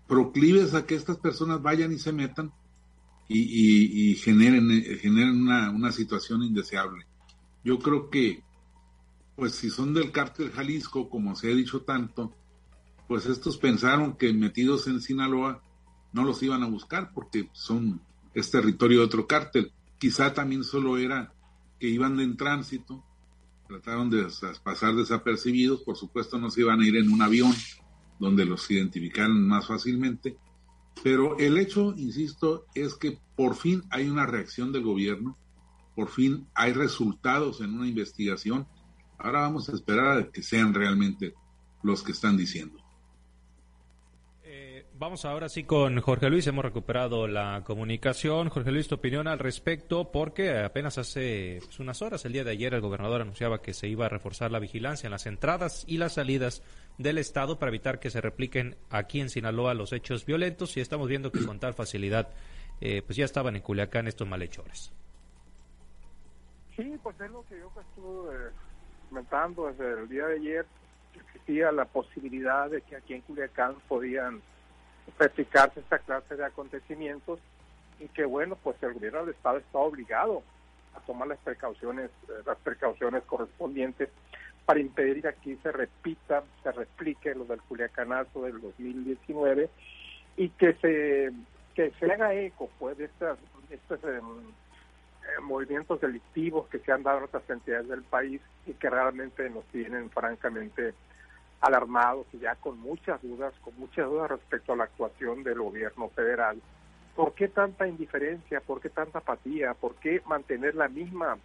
proclives 0.08 0.74
a 0.74 0.86
que 0.86 0.96
estas 0.96 1.18
personas 1.18 1.62
vayan 1.62 1.92
y 1.92 1.98
se 1.98 2.12
metan 2.12 2.52
y, 3.28 4.12
y 4.12 4.16
generen, 4.16 4.70
generen 5.00 5.42
una, 5.42 5.72
una 5.72 5.92
situación 5.92 6.44
indeseable. 6.44 7.06
Yo 7.64 7.80
creo 7.80 8.10
que, 8.10 8.44
pues 9.36 9.56
si 9.56 9.70
son 9.70 9.94
del 9.94 10.12
cártel 10.12 10.52
Jalisco, 10.52 11.10
como 11.10 11.36
se 11.36 11.52
ha 11.52 11.56
dicho 11.56 11.82
tanto, 11.82 12.34
pues 13.08 13.26
estos 13.26 13.58
pensaron 13.58 14.18
que 14.18 14.34
metidos 14.34 14.88
en 14.88 15.02
Sinaloa 15.02 15.62
no 16.12 16.24
los 16.24 16.42
iban 16.44 16.64
a 16.64 16.68
buscar 16.68 17.12
porque 17.14 17.50
son 17.54 18.02
es 18.34 18.50
territorio 18.50 19.00
de 19.00 19.06
otro 19.06 19.28
cártel. 19.28 19.72
Quizá 19.98 20.34
también 20.34 20.64
solo 20.64 20.98
era 20.98 21.34
que 21.80 21.88
iban 21.88 22.20
en 22.20 22.36
tránsito, 22.38 23.04
trataron 23.68 24.10
de 24.10 24.28
pasar 24.64 24.96
desapercibidos, 24.96 25.82
por 25.82 25.98
supuesto 25.98 26.38
no 26.38 26.50
se 26.50 26.62
iban 26.62 26.82
a 26.82 26.88
ir 26.88 26.96
en 26.98 27.12
un 27.12 27.22
avión 27.22 27.54
donde 28.20 28.46
los 28.46 28.70
identificaran 28.70 29.48
más 29.48 29.68
fácilmente, 29.68 30.38
pero 31.02 31.38
el 31.40 31.58
hecho, 31.58 31.94
insisto, 31.98 32.66
es 32.76 32.96
que 32.96 33.20
por 33.36 33.56
fin 33.56 33.84
hay 33.90 34.08
una 34.10 34.26
reacción 34.26 34.72
del 34.72 34.84
gobierno 34.84 35.38
por 35.96 36.10
fin 36.10 36.48
hay 36.54 36.74
resultados 36.74 37.62
en 37.62 37.74
una 37.74 37.88
investigación. 37.88 38.68
Ahora 39.18 39.42
vamos 39.42 39.70
a 39.70 39.74
esperar 39.74 40.18
a 40.18 40.32
que 40.32 40.44
sean 40.44 40.74
realmente 40.74 41.34
los 41.84 42.04
que 42.04 42.12
están 42.14 42.38
diciendo. 42.38 42.80
Eh, 44.44 44.86
vamos 44.98 45.26
ahora 45.26 45.50
sí 45.50 45.64
con 45.64 46.00
Jorge 46.02 46.30
Luis, 46.30 46.48
hemos 46.48 46.66
recuperado 46.66 47.28
la 47.28 47.64
comunicación. 47.64 48.50
Jorge 48.50 48.72
Luis, 48.72 48.88
tu 48.88 48.96
opinión 48.96 49.28
al 49.28 49.40
respecto, 49.40 50.12
porque 50.12 50.58
apenas 50.58 50.98
hace 50.98 51.60
pues, 51.64 51.80
unas 51.80 52.02
horas, 52.02 52.26
el 52.26 52.34
día 52.34 52.44
de 52.44 52.52
ayer, 52.52 52.74
el 52.74 52.82
gobernador 52.82 53.22
anunciaba 53.22 53.62
que 53.62 53.74
se 53.74 53.88
iba 53.88 54.08
a 54.08 54.10
reforzar 54.10 54.52
la 54.52 54.60
vigilancia 54.60 55.08
en 55.08 55.12
las 55.12 55.26
entradas 55.26 55.84
y 55.88 55.98
las 55.98 56.14
salidas 56.14 56.64
del 56.98 57.18
Estado 57.18 57.60
para 57.60 57.70
evitar 57.70 58.00
que 58.00 58.10
se 58.10 58.22
repliquen 58.22 58.76
aquí 58.90 59.20
en 59.20 59.30
Sinaloa 59.30 59.74
los 59.74 59.94
hechos 59.94 60.26
violentos 60.26 60.78
y 60.78 60.82
estamos 60.82 61.08
viendo 61.08 61.32
que 61.32 61.46
con 61.46 61.60
tal 61.60 61.74
facilidad 61.74 62.30
eh, 62.82 63.02
pues 63.02 63.18
ya 63.18 63.26
estaban 63.26 63.56
en 63.56 63.62
Culiacán 63.62 64.08
estos 64.08 64.28
malhechores. 64.28 64.92
Sí, 66.76 67.00
pues 67.04 67.20
es 67.22 67.30
lo 67.30 67.44
que 67.44 67.60
yo 67.60 67.72
estuve 67.80 68.36
eh, 68.36 68.50
comentando 69.10 69.68
desde 69.68 70.02
el 70.02 70.10
día 70.10 70.26
de 70.28 70.36
ayer, 70.36 70.66
existía 71.16 71.72
la 71.72 71.86
posibilidad 71.86 72.70
de 72.70 72.82
que 72.82 72.96
aquí 72.96 73.14
en 73.14 73.22
Culiacán 73.22 73.76
podían 73.88 74.42
practicarse 75.18 75.82
esta 75.82 76.00
clase 76.00 76.36
de 76.36 76.46
acontecimientos 76.46 77.40
y 78.00 78.08
que 78.08 78.26
bueno, 78.26 78.56
pues 78.56 78.82
el 78.82 78.94
gobierno 78.94 79.20
del 79.20 79.36
Estado 79.36 79.58
está 79.58 79.78
obligado 79.78 80.42
a 80.96 81.00
tomar 81.02 81.28
las 81.28 81.40
precauciones, 81.40 82.10
eh, 82.28 82.42
las 82.46 82.58
precauciones 82.60 83.24
correspondientes 83.24 84.10
para 84.66 84.80
impedir 84.80 85.22
que 85.22 85.28
aquí 85.28 85.60
se 85.62 85.72
repita, 85.72 86.44
se 86.64 86.72
replique 86.72 87.36
lo 87.36 87.46
del 87.46 87.62
Culiacanazo 87.62 88.44
del 88.44 88.62
2019 88.62 89.70
y 90.38 90.50
que 90.50 90.74
se 90.76 91.32
que 91.76 91.92
se 92.00 92.12
haga 92.12 92.34
eco 92.36 92.70
pues 92.80 92.98
de 92.98 93.06
estas, 93.06 93.38
estas 93.70 94.04
em, 94.04 94.54
movimientos 95.42 96.02
delictivos 96.02 96.68
que 96.70 96.80
se 96.80 96.92
han 96.92 97.04
dado 97.04 97.20
en 97.20 97.24
otras 97.26 97.50
entidades 97.50 97.88
del 97.88 98.04
país 98.04 98.42
y 98.66 98.74
que 98.74 98.90
realmente 98.90 99.50
nos 99.50 99.66
tienen 99.66 100.10
francamente 100.10 100.94
alarmados 101.62 102.28
y 102.34 102.40
ya 102.40 102.56
con 102.56 102.80
muchas 102.80 103.22
dudas, 103.22 103.54
con 103.62 103.78
muchas 103.78 104.06
dudas 104.10 104.30
respecto 104.30 104.74
a 104.74 104.76
la 104.76 104.84
actuación 104.84 105.44
del 105.44 105.60
gobierno 105.60 106.10
federal. 106.10 106.62
¿Por 107.16 107.34
qué 107.34 107.48
tanta 107.48 107.88
indiferencia? 107.88 108.60
¿Por 108.60 108.82
qué 108.82 108.90
tanta 108.90 109.20
apatía? 109.20 109.74
¿Por 109.74 109.96
qué 109.96 110.22
mantener 110.26 110.76
la 110.76 110.90
misma 110.90 111.38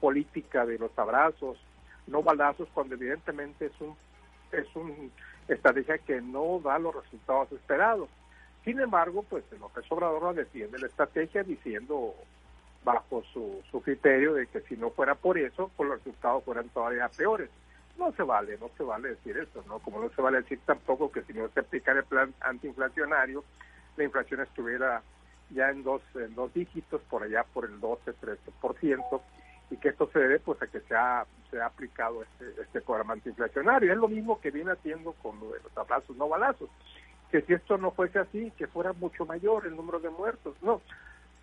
política 0.00 0.64
de 0.66 0.78
los 0.78 0.96
abrazos, 0.98 1.58
no 2.06 2.22
balazos, 2.22 2.68
cuando 2.74 2.94
evidentemente 2.94 3.66
es 3.66 3.80
un 3.80 3.96
es 4.52 4.66
una 4.76 4.94
estrategia 5.48 5.98
que 5.98 6.20
no 6.20 6.60
da 6.62 6.78
los 6.78 6.94
resultados 6.94 7.50
esperados? 7.52 8.08
Sin 8.64 8.78
embargo, 8.78 9.24
pues 9.28 9.44
López 9.58 9.84
Obrador 9.90 10.34
defiende 10.34 10.78
la 10.78 10.86
estrategia 10.86 11.42
diciendo 11.42 12.14
bajo 12.86 13.24
su, 13.32 13.60
su 13.68 13.82
criterio 13.82 14.34
de 14.34 14.46
que 14.46 14.60
si 14.60 14.76
no 14.76 14.90
fuera 14.90 15.16
por 15.16 15.36
eso, 15.36 15.72
pues 15.76 15.88
los 15.88 15.98
resultados 15.98 16.44
fueran 16.44 16.68
todavía 16.68 17.08
peores. 17.08 17.50
No 17.98 18.12
se 18.12 18.22
vale, 18.22 18.56
no 18.60 18.70
se 18.76 18.84
vale 18.84 19.08
decir 19.08 19.36
eso, 19.36 19.64
¿no? 19.66 19.80
Como 19.80 20.00
no 20.00 20.08
se 20.10 20.22
vale 20.22 20.42
decir 20.42 20.60
tampoco 20.64 21.10
que 21.10 21.22
si 21.24 21.32
no 21.32 21.48
se 21.48 21.60
aplica 21.60 21.90
el 21.90 22.04
plan 22.04 22.32
antiinflacionario, 22.40 23.42
la 23.96 24.04
inflación 24.04 24.40
estuviera 24.42 25.02
ya 25.50 25.70
en 25.70 25.82
dos, 25.82 26.00
en 26.14 26.32
dos 26.36 26.54
dígitos, 26.54 27.00
por 27.10 27.24
allá 27.24 27.44
por 27.52 27.64
el 27.64 27.80
12-13%, 27.80 29.20
y 29.70 29.76
que 29.78 29.88
esto 29.88 30.08
se 30.12 30.20
debe 30.20 30.38
pues 30.38 30.62
a 30.62 30.68
que 30.68 30.78
se 30.78 30.94
ha, 30.94 31.26
se 31.50 31.60
ha 31.60 31.66
aplicado 31.66 32.22
este, 32.22 32.62
este 32.62 32.80
programa 32.82 33.14
antiinflacionario. 33.14 33.92
Es 33.92 33.98
lo 33.98 34.06
mismo 34.06 34.40
que 34.40 34.52
viene 34.52 34.70
haciendo 34.70 35.12
con 35.14 35.40
los 35.40 35.76
abrazos 35.76 36.16
no 36.16 36.28
balazos, 36.28 36.70
que 37.32 37.42
si 37.42 37.54
esto 37.54 37.78
no 37.78 37.90
fuese 37.90 38.20
así, 38.20 38.52
que 38.56 38.68
fuera 38.68 38.92
mucho 38.92 39.26
mayor 39.26 39.66
el 39.66 39.74
número 39.74 39.98
de 39.98 40.10
muertos. 40.10 40.54
No, 40.62 40.80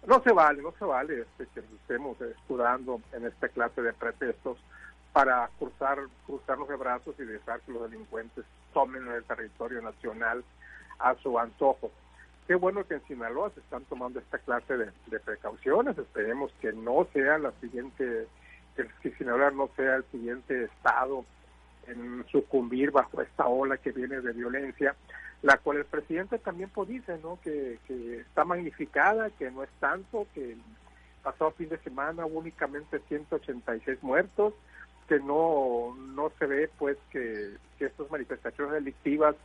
no 0.08 0.22
se 0.22 0.32
vale, 0.32 0.62
no 0.62 0.74
se 0.78 0.86
vale 0.86 1.22
este, 1.22 1.48
que 1.54 1.60
estemos 1.60 2.20
estudiando 2.22 3.02
en 3.14 3.26
esta 3.26 3.50
clase 3.50 3.82
de 3.82 3.94
pretextos 3.94 4.58
para 5.14 5.50
cruzar, 5.60 6.00
cruzarnos 6.26 6.68
de 6.68 6.76
brazos 6.76 7.16
y 7.20 7.24
dejar 7.24 7.62
que 7.62 7.72
los 7.72 7.90
delincuentes 7.90 8.46
tomen 8.74 9.08
el 9.08 9.24
territorio 9.24 9.82
nacional 9.82 10.44
a 11.00 11.16
su 11.16 11.38
antojo. 11.38 11.92
Qué 12.48 12.56
bueno 12.56 12.84
que 12.86 12.96
en 12.96 13.08
Sinaloa 13.08 13.52
se 13.52 13.62
están 13.62 13.86
tomando 13.86 14.20
esta 14.20 14.40
clase 14.40 14.76
de, 14.76 15.20
precauciones. 15.20 15.98
Esperemos 15.98 16.52
que 16.60 16.74
no 16.74 17.08
sea 17.14 17.38
la 17.38 17.52
siguiente, 17.62 18.28
que 18.76 19.12
Sinaloa 19.12 19.52
no 19.52 19.70
sea 19.76 19.96
el 19.96 20.04
siguiente 20.06 20.66
estado 20.66 21.24
en 21.88 22.26
sucumbir 22.32 22.92
bajo 22.92 23.22
esta 23.22 23.48
ola 23.48 23.78
que 23.78 23.92
viene 23.92 24.20
de 24.22 24.34
violencia, 24.34 24.96
la 25.44 25.58
cual 25.58 25.78
el 25.78 25.86
presidente 25.86 26.40
también 26.40 26.70
pues 26.70 26.88
dice, 26.88 27.20
¿no? 27.22 27.40
Que, 27.42 27.78
que 27.86 28.22
está 28.22 28.46
magnificada, 28.46 29.30
que 29.30 29.52
no 29.52 29.62
es 29.62 29.70
tanto, 29.80 30.26
que 30.34 30.58
pasado 31.22 31.52
fin 31.52 31.70
de 31.70 31.78
semana 31.80 32.26
hubo 32.26 32.40
únicamente 32.40 33.00
186 33.08 34.02
muertos, 34.02 34.54
que 35.08 35.20
no, 35.20 35.96
no 36.16 36.32
se 36.40 36.46
ve 36.46 36.70
pues 36.80 36.98
que, 37.12 37.58
que 37.78 37.86
estas 37.86 38.10
manifestaciones 38.10 38.74
delictivas 38.74 39.36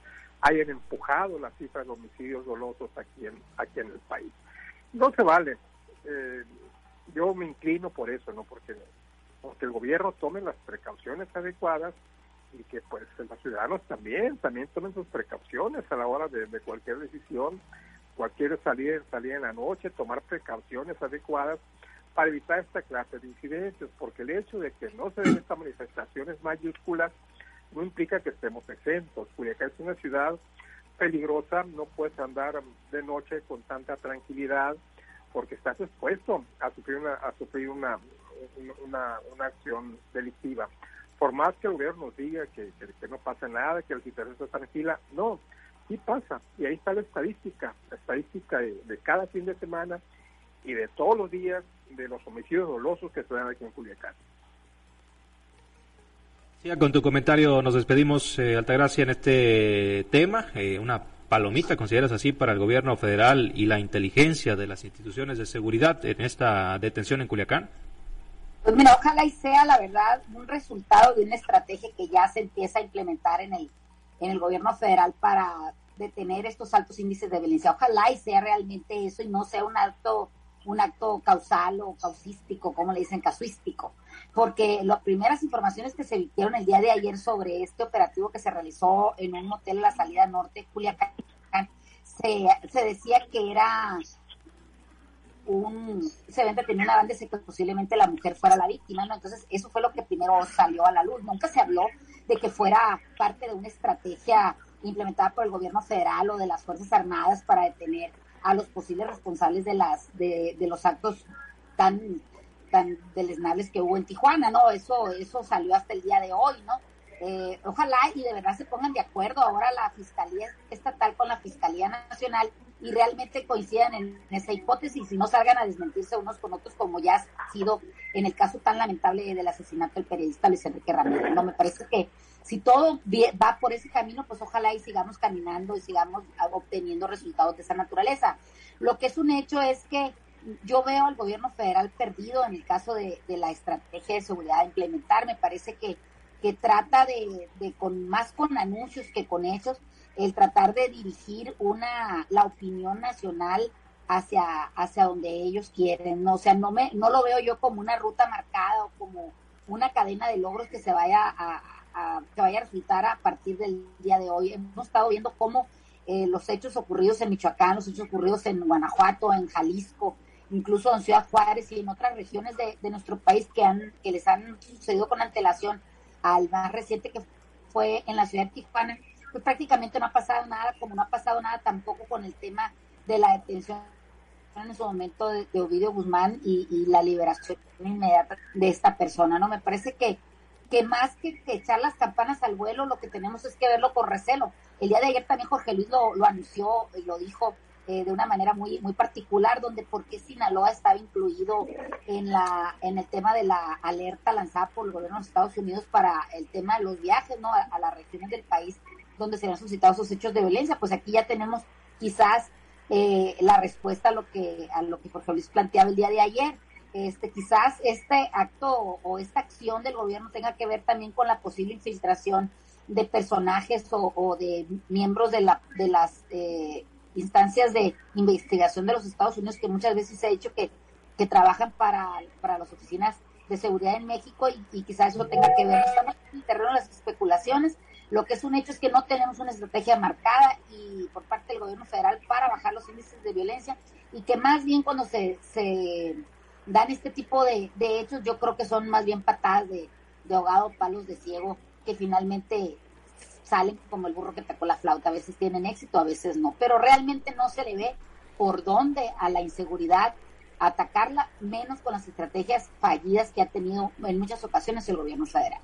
hayan 0.40 0.70
empujado 0.70 1.36
las 1.40 1.52
cifras 1.58 1.84
de 1.84 1.92
homicidios 1.92 2.46
dolosos 2.46 2.90
aquí 2.96 3.26
en, 3.26 3.34
aquí 3.56 3.80
en 3.80 3.88
el 3.88 3.98
país. 4.08 4.32
No 4.92 5.10
se 5.10 5.22
vale. 5.24 5.56
Eh, 6.04 6.44
yo 7.12 7.34
me 7.34 7.46
inclino 7.46 7.90
por 7.90 8.08
eso, 8.10 8.32
¿no? 8.32 8.44
Porque, 8.44 8.76
porque 9.42 9.64
el 9.64 9.72
gobierno 9.72 10.12
tome 10.12 10.40
las 10.40 10.54
precauciones 10.64 11.28
adecuadas 11.34 11.92
y 12.52 12.64
que 12.64 12.80
pues 12.82 13.04
los 13.18 13.38
ciudadanos 13.40 13.82
también, 13.82 14.36
también 14.38 14.68
tomen 14.74 14.94
sus 14.94 15.06
precauciones 15.06 15.84
a 15.90 15.96
la 15.96 16.06
hora 16.06 16.28
de, 16.28 16.46
cualquier 16.60 16.98
decisión, 16.98 17.60
cualquier 18.16 18.58
salir, 18.62 19.02
salir 19.10 19.32
en 19.32 19.42
la 19.42 19.52
noche, 19.52 19.90
tomar 19.90 20.22
precauciones 20.22 21.00
adecuadas 21.02 21.58
para 22.14 22.30
evitar 22.30 22.60
esta 22.60 22.82
clase 22.82 23.18
de 23.18 23.28
incidentes, 23.28 23.88
porque 23.98 24.22
el 24.22 24.30
hecho 24.30 24.58
de 24.58 24.72
que 24.72 24.90
no 24.94 25.10
se 25.10 25.22
den 25.22 25.36
estas 25.36 25.58
manifestaciones 25.58 26.42
mayúsculas 26.42 27.12
no 27.72 27.82
implica 27.82 28.20
que 28.20 28.30
estemos 28.30 28.68
exentos. 28.68 29.28
Culiacán 29.36 29.68
es 29.68 29.80
una 29.80 29.94
ciudad 29.94 30.36
peligrosa, 30.98 31.64
no 31.64 31.84
puedes 31.84 32.18
andar 32.18 32.60
de 32.90 33.02
noche 33.02 33.42
con 33.46 33.62
tanta 33.62 33.96
tranquilidad 33.96 34.76
porque 35.32 35.54
estás 35.54 35.80
expuesto 35.80 36.44
a 36.60 36.70
sufrir 36.70 36.96
una, 36.96 37.14
a 37.14 37.32
sufrir 37.38 37.68
una, 37.68 37.98
una, 38.84 39.18
una 39.32 39.44
acción 39.44 39.98
delictiva. 40.12 40.68
Por 41.18 41.32
más 41.32 41.54
que 41.56 41.66
el 41.66 41.74
gobierno 41.74 42.12
diga 42.16 42.46
que, 42.46 42.70
que, 42.78 43.08
no 43.08 43.18
pasa 43.18 43.48
nada, 43.48 43.82
que 43.82 43.94
la 43.94 44.00
situación 44.00 44.34
está 44.34 44.58
tranquila, 44.58 45.00
no, 45.12 45.40
sí 45.88 45.96
pasa. 45.96 46.40
Y 46.56 46.66
ahí 46.66 46.74
está 46.74 46.92
la 46.92 47.00
estadística, 47.00 47.74
la 47.90 47.96
estadística 47.96 48.58
de, 48.58 48.80
de 48.84 48.98
cada 48.98 49.26
fin 49.26 49.44
de 49.44 49.54
semana 49.56 49.98
y 50.64 50.74
de 50.74 50.88
todos 50.88 51.16
los 51.16 51.30
días 51.30 51.64
de 51.90 52.08
los 52.08 52.24
homicidios 52.26 52.68
dolosos 52.68 53.10
que 53.12 53.22
se 53.22 53.34
dan 53.34 53.48
aquí 53.48 53.64
en 53.64 53.70
Culiacán. 53.72 54.14
Sí, 56.62 56.70
con 56.76 56.90
tu 56.90 57.02
comentario 57.02 57.62
nos 57.62 57.74
despedimos, 57.74 58.38
eh, 58.38 58.56
Altagracia, 58.56 59.04
en 59.04 59.10
este 59.10 60.06
tema. 60.10 60.46
Eh, 60.54 60.78
una 60.78 61.02
palomita, 61.28 61.76
¿consideras 61.76 62.10
así, 62.10 62.32
para 62.32 62.52
el 62.52 62.58
gobierno 62.58 62.96
federal 62.96 63.52
y 63.54 63.66
la 63.66 63.78
inteligencia 63.78 64.56
de 64.56 64.66
las 64.66 64.84
instituciones 64.84 65.38
de 65.38 65.46
seguridad 65.46 66.04
en 66.04 66.20
esta 66.20 66.76
detención 66.78 67.20
en 67.20 67.28
Culiacán? 67.28 67.70
Pues 68.62 68.76
mira, 68.76 68.96
ojalá 68.98 69.24
y 69.24 69.30
sea, 69.30 69.64
la 69.64 69.78
verdad, 69.78 70.22
un 70.34 70.46
resultado 70.46 71.14
de 71.14 71.24
una 71.24 71.36
estrategia 71.36 71.88
que 71.96 72.08
ya 72.08 72.28
se 72.28 72.40
empieza 72.40 72.78
a 72.78 72.82
implementar 72.82 73.40
en 73.40 73.54
el, 73.54 73.70
en 74.20 74.30
el 74.30 74.38
gobierno 74.38 74.74
federal 74.76 75.14
para 75.18 75.74
detener 75.96 76.46
estos 76.46 76.74
altos 76.74 76.98
índices 76.98 77.30
de 77.30 77.38
violencia. 77.40 77.72
Ojalá 77.72 78.10
y 78.10 78.18
sea 78.18 78.40
realmente 78.40 79.06
eso 79.06 79.22
y 79.22 79.28
no 79.28 79.44
sea 79.44 79.64
un 79.64 79.76
acto 79.76 80.30
un 80.68 80.80
acto 80.80 81.20
causal 81.24 81.80
o 81.80 81.94
causístico, 81.94 82.74
como 82.74 82.92
le 82.92 83.00
dicen, 83.00 83.20
casuístico, 83.20 83.94
porque 84.34 84.80
las 84.82 85.00
primeras 85.00 85.42
informaciones 85.42 85.94
que 85.94 86.04
se 86.04 86.16
emitieron 86.16 86.54
el 86.54 86.66
día 86.66 86.80
de 86.80 86.90
ayer 86.90 87.16
sobre 87.16 87.62
este 87.62 87.84
operativo 87.84 88.30
que 88.30 88.38
se 88.38 88.50
realizó 88.50 89.14
en 89.16 89.34
un 89.34 89.52
hotel 89.52 89.78
en 89.78 89.82
la 89.82 89.92
salida 89.92 90.26
norte, 90.26 90.66
Culiacán, 90.74 91.12
se, 92.02 92.48
se 92.68 92.84
decía 92.84 93.26
que 93.30 93.50
era 93.50 93.98
un, 95.48 96.02
se 96.28 96.42
habían 96.42 96.56
detenido 96.56 96.92
una 96.92 97.08
que 97.08 97.26
posiblemente 97.38 97.96
la 97.96 98.06
mujer 98.06 98.36
fuera 98.36 98.56
la 98.56 98.66
víctima, 98.66 99.06
¿no? 99.06 99.14
Entonces, 99.14 99.46
eso 99.50 99.68
fue 99.70 99.82
lo 99.82 99.92
que 99.92 100.02
primero 100.02 100.44
salió 100.44 100.86
a 100.86 100.92
la 100.92 101.02
luz. 101.02 101.22
Nunca 101.24 101.48
se 101.48 101.60
habló 101.60 101.86
de 102.26 102.36
que 102.36 102.50
fuera 102.50 103.00
parte 103.16 103.46
de 103.46 103.54
una 103.54 103.68
estrategia 103.68 104.56
implementada 104.82 105.30
por 105.30 105.44
el 105.44 105.50
gobierno 105.50 105.82
federal 105.82 106.30
o 106.30 106.36
de 106.36 106.46
las 106.46 106.62
Fuerzas 106.62 106.92
Armadas 106.92 107.42
para 107.42 107.64
detener 107.64 108.12
a 108.42 108.54
los 108.54 108.66
posibles 108.66 109.08
responsables 109.08 109.64
de 109.64 109.74
las 109.74 110.16
de, 110.16 110.54
de 110.58 110.66
los 110.68 110.86
actos 110.86 111.26
tan 111.76 112.20
tan 112.70 112.98
deleznables 113.14 113.70
que 113.70 113.80
hubo 113.80 113.96
en 113.96 114.04
Tijuana, 114.04 114.50
¿no? 114.50 114.70
Eso 114.70 115.10
eso 115.12 115.42
salió 115.42 115.74
hasta 115.74 115.94
el 115.94 116.02
día 116.02 116.20
de 116.20 116.32
hoy, 116.32 116.54
¿no? 116.66 116.74
Eh, 117.20 117.58
ojalá 117.64 117.96
y 118.14 118.22
de 118.22 118.32
verdad 118.32 118.56
se 118.56 118.64
pongan 118.64 118.92
de 118.92 119.00
acuerdo 119.00 119.40
ahora 119.40 119.72
la 119.72 119.90
Fiscalía 119.90 120.48
Estatal 120.70 121.16
con 121.16 121.26
la 121.26 121.38
Fiscalía 121.38 121.88
Nacional 121.88 122.50
y 122.80 122.90
realmente 122.90 123.46
coincidan 123.46 123.94
en 123.94 124.18
esa 124.30 124.52
hipótesis 124.52 125.10
y 125.10 125.18
no 125.18 125.26
salgan 125.26 125.58
a 125.58 125.66
desmentirse 125.66 126.16
unos 126.16 126.38
con 126.38 126.52
otros 126.52 126.74
como 126.74 127.00
ya 127.00 127.16
ha 127.36 127.52
sido 127.52 127.80
en 128.14 128.26
el 128.26 128.34
caso 128.34 128.58
tan 128.58 128.78
lamentable 128.78 129.34
del 129.34 129.48
asesinato 129.48 129.94
del 129.96 130.04
periodista 130.04 130.48
Luis 130.48 130.64
Enrique 130.64 130.92
Ramírez. 130.92 131.34
No, 131.34 131.42
me 131.42 131.52
parece 131.52 131.86
que 131.90 132.08
si 132.42 132.58
todo 132.58 133.00
va 133.42 133.58
por 133.60 133.72
ese 133.72 133.90
camino, 133.90 134.24
pues 134.26 134.40
ojalá 134.40 134.72
y 134.72 134.78
sigamos 134.78 135.18
caminando 135.18 135.76
y 135.76 135.80
sigamos 135.80 136.24
obteniendo 136.52 137.06
resultados 137.06 137.56
de 137.56 137.62
esa 137.62 137.74
naturaleza. 137.74 138.38
Lo 138.78 138.98
que 138.98 139.06
es 139.06 139.18
un 139.18 139.30
hecho 139.30 139.60
es 139.60 139.84
que 139.90 140.14
yo 140.64 140.82
veo 140.82 141.04
al 141.04 141.16
gobierno 141.16 141.50
federal 141.50 141.90
perdido 141.90 142.44
en 142.46 142.54
el 142.54 142.64
caso 142.64 142.94
de, 142.94 143.20
la 143.26 143.50
estrategia 143.50 144.14
de 144.14 144.20
seguridad 144.22 144.60
a 144.60 144.64
implementar. 144.64 145.26
Me 145.26 145.34
parece 145.34 145.74
que, 145.74 145.96
que 146.40 146.52
trata 146.52 147.04
de, 147.04 147.48
de, 147.58 147.72
con 147.72 148.08
más 148.08 148.32
con 148.32 148.56
anuncios 148.56 149.08
que 149.12 149.26
con 149.26 149.44
hechos, 149.44 149.78
el 150.18 150.34
tratar 150.34 150.74
de 150.74 150.88
dirigir 150.88 151.54
una 151.58 152.26
la 152.28 152.42
opinión 152.42 153.00
nacional 153.00 153.62
hacia 154.08 154.64
hacia 154.74 155.04
donde 155.04 155.28
ellos 155.28 155.70
quieren. 155.74 156.24
No, 156.24 156.34
o 156.34 156.38
sea, 156.38 156.54
no 156.54 156.72
me 156.72 156.90
no 156.92 157.08
lo 157.08 157.22
veo 157.22 157.38
yo 157.38 157.58
como 157.60 157.80
una 157.80 157.96
ruta 157.96 158.28
marcada 158.28 158.84
o 158.84 158.90
como 158.98 159.32
una 159.68 159.92
cadena 159.92 160.28
de 160.28 160.38
logros 160.38 160.66
que 160.68 160.80
se 160.80 160.92
vaya 160.92 161.20
a, 161.22 161.62
que 162.34 162.40
vaya 162.40 162.58
a 162.58 162.62
resultar 162.62 163.04
a 163.06 163.18
partir 163.22 163.58
del 163.58 163.86
día 164.00 164.18
de 164.18 164.30
hoy. 164.30 164.52
Hemos 164.52 164.86
estado 164.86 165.08
viendo 165.08 165.32
cómo 165.36 165.66
eh, 166.06 166.26
los 166.26 166.48
hechos 166.48 166.76
ocurridos 166.76 167.20
en 167.20 167.30
Michoacán, 167.30 167.76
los 167.76 167.86
hechos 167.86 168.06
ocurridos 168.06 168.46
en 168.46 168.60
Guanajuato, 168.60 169.32
en 169.32 169.46
Jalisco, 169.46 170.16
incluso 170.50 170.94
en 170.94 171.02
Ciudad 171.02 171.26
Juárez 171.30 171.70
y 171.70 171.80
en 171.80 171.88
otras 171.88 172.14
regiones 172.14 172.56
de, 172.56 172.90
nuestro 172.90 173.18
país 173.18 173.48
que, 173.54 173.62
han, 173.62 173.92
que 174.02 174.12
les 174.12 174.26
han 174.26 174.60
sucedido 174.62 175.08
con 175.08 175.20
antelación 175.20 175.82
al 176.22 176.48
más 176.48 176.72
reciente 176.72 177.10
que 177.10 177.20
fue 177.68 178.02
en 178.06 178.16
la 178.16 178.26
ciudad 178.26 178.44
de 178.44 178.52
Tijuana, 178.52 178.98
pues 179.32 179.44
prácticamente 179.44 179.98
no 179.98 180.06
ha 180.06 180.12
pasado 180.12 180.46
nada, 180.46 180.74
como 180.78 180.94
no 180.94 181.02
ha 181.02 181.08
pasado 181.08 181.40
nada 181.40 181.58
tampoco 181.58 182.04
con 182.08 182.24
el 182.24 182.34
tema 182.34 182.72
de 183.06 183.18
la 183.18 183.32
detención 183.32 183.80
en 184.56 184.74
su 184.74 184.84
momento 184.84 185.28
de, 185.28 185.46
Ovidio 185.60 185.92
Guzmán 185.92 186.40
y, 186.44 186.86
la 186.86 187.02
liberación 187.02 187.58
inmediata 187.78 188.36
de 188.54 188.68
esta 188.68 188.96
persona, 188.96 189.38
¿no? 189.38 189.48
Me 189.48 189.60
parece 189.60 189.94
que 189.94 190.18
que 190.70 190.82
más 190.82 191.16
que, 191.16 191.40
echar 191.46 191.80
las 191.80 191.94
campanas 191.94 192.42
al 192.42 192.54
vuelo, 192.54 192.86
lo 192.86 192.98
que 192.98 193.08
tenemos 193.08 193.44
es 193.44 193.56
que 193.56 193.68
verlo 193.68 193.92
con 193.94 194.06
recelo. 194.06 194.52
El 194.80 194.88
día 194.90 195.00
de 195.00 195.06
ayer 195.06 195.26
también 195.26 195.48
Jorge 195.48 195.74
Luis 195.74 195.88
lo, 195.88 196.12
anunció 196.24 196.88
y 196.94 197.02
lo 197.02 197.18
dijo 197.18 197.54
eh, 197.86 198.04
de 198.04 198.12
una 198.12 198.26
manera 198.26 198.52
muy 198.52 198.78
muy 198.80 198.92
particular, 198.92 199.60
donde 199.60 199.82
por 199.82 200.04
qué 200.04 200.18
Sinaloa 200.18 200.70
estaba 200.70 200.96
incluido 200.96 201.66
en 202.06 202.30
la 202.30 202.76
en 202.82 202.98
el 202.98 203.06
tema 203.06 203.32
de 203.32 203.44
la 203.44 203.78
alerta 203.82 204.32
lanzada 204.32 204.68
por 204.68 204.86
el 204.86 204.92
gobierno 204.92 205.18
de 205.18 205.26
Estados 205.26 205.56
Unidos 205.56 205.84
para 205.90 206.12
el 206.34 206.46
tema 206.48 206.78
de 206.78 206.84
los 206.84 207.00
viajes, 207.00 207.40
¿no? 207.40 207.50
A, 207.52 207.78
las 207.78 207.94
regiones 207.94 208.28
del 208.28 208.42
país 208.42 208.78
donde 209.18 209.38
se 209.38 209.46
han 209.46 209.56
suscitado 209.56 209.92
esos 209.92 210.10
hechos 210.10 210.34
de 210.34 210.40
violencia. 210.40 210.78
Pues 210.78 210.92
aquí 210.92 211.12
ya 211.12 211.26
tenemos 211.26 211.62
quizás 211.98 212.50
eh, 212.90 213.36
la 213.40 213.58
respuesta 213.58 214.10
a 214.10 214.12
lo 214.12 214.30
que 214.30 214.68
a 214.72 214.82
lo 214.82 215.00
que 215.00 215.10
Jorge 215.10 215.32
Luis 215.32 215.48
planteaba 215.48 215.90
el 215.90 215.96
día 215.96 216.08
de 216.08 216.20
ayer 216.20 216.54
este, 216.92 217.30
quizás 217.30 217.76
este 217.84 218.30
acto 218.32 218.98
o, 219.02 219.18
esta 219.18 219.40
acción 219.40 219.82
del 219.82 219.94
gobierno 219.94 220.30
tenga 220.30 220.54
que 220.54 220.66
ver 220.66 220.82
también 220.82 221.12
con 221.12 221.26
la 221.26 221.40
posible 221.40 221.74
infiltración 221.74 222.50
de 222.86 223.04
personajes 223.04 223.86
o, 223.90 224.36
de 224.36 224.66
miembros 224.88 225.30
de, 225.30 225.42
la, 225.42 225.60
de 225.76 225.88
las 225.88 226.24
eh, 226.30 226.86
instancias 227.14 227.74
de 227.74 227.94
investigación 228.14 228.86
de 228.86 228.94
los 228.94 229.04
Estados 229.04 229.36
Unidos 229.36 229.58
que 229.58 229.68
muchas 229.68 229.94
veces 229.94 230.18
se 230.18 230.26
ha 230.26 230.30
dicho 230.30 230.54
que, 230.54 230.70
que 231.18 231.26
trabajan 231.26 231.72
para, 231.72 232.08
para 232.40 232.56
las 232.56 232.72
oficinas 232.72 233.16
de 233.50 233.58
seguridad 233.58 233.96
en 233.96 234.06
México 234.06 234.48
y, 234.72 234.82
quizás 234.82 235.14
eso 235.14 235.26
tenga 235.26 235.54
que 235.56 235.66
ver. 235.66 235.84
Estamos 235.86 236.16
en 236.32 236.38
el 236.38 236.44
terreno 236.44 236.68
de 236.70 236.80
las 236.80 236.90
especulaciones. 236.90 237.76
Lo 238.10 238.24
que 238.24 238.34
es 238.34 238.44
un 238.44 238.54
hecho 238.54 238.72
es 238.72 238.80
que 238.80 238.90
no 238.90 239.04
tenemos 239.04 239.38
una 239.38 239.50
estrategia 239.50 239.98
marcada 239.98 240.58
y 240.70 241.04
por 241.12 241.24
parte 241.24 241.52
del 241.52 241.60
gobierno 241.60 241.84
federal 241.84 242.18
para 242.26 242.48
bajar 242.48 242.72
los 242.72 242.88
índices 242.88 243.22
de 243.22 243.32
violencia 243.32 243.76
y 244.12 244.22
que 244.22 244.36
más 244.36 244.64
bien 244.64 244.82
cuando 244.82 245.04
se, 245.04 245.38
dan 246.66 246.90
este 246.90 247.10
tipo 247.10 247.44
de, 247.44 247.70
hechos, 247.78 248.22
yo 248.24 248.38
creo 248.38 248.56
que 248.56 248.64
son 248.64 248.88
más 248.88 249.04
bien 249.04 249.22
patadas 249.22 249.68
de, 249.68 249.88
de 250.24 250.34
ahogado, 250.34 250.72
palos 250.78 251.06
de 251.06 251.16
ciego, 251.16 251.58
que 251.84 251.94
finalmente 251.94 252.78
salen 253.44 253.78
como 253.90 254.08
el 254.08 254.14
burro 254.14 254.34
que 254.34 254.42
tocó 254.42 254.66
la 254.66 254.76
flauta. 254.76 255.08
A 255.10 255.12
veces 255.12 255.36
tienen 255.36 255.66
éxito, 255.66 255.98
a 255.98 256.04
veces 256.04 256.36
no. 256.36 256.54
Pero 256.58 256.78
realmente 256.78 257.34
no 257.34 257.48
se 257.48 257.64
le 257.64 257.76
ve 257.76 257.96
por 258.36 258.64
dónde 258.64 259.10
a 259.18 259.28
la 259.30 259.40
inseguridad 259.40 260.14
atacarla, 260.58 261.28
menos 261.40 261.80
con 261.80 261.92
las 261.92 262.06
estrategias 262.08 262.70
fallidas 262.80 263.32
que 263.32 263.42
ha 263.42 263.46
tenido 263.46 263.92
en 264.04 264.18
muchas 264.18 264.42
ocasiones 264.44 264.88
el 264.88 264.96
gobierno 264.96 265.26
federal. 265.26 265.60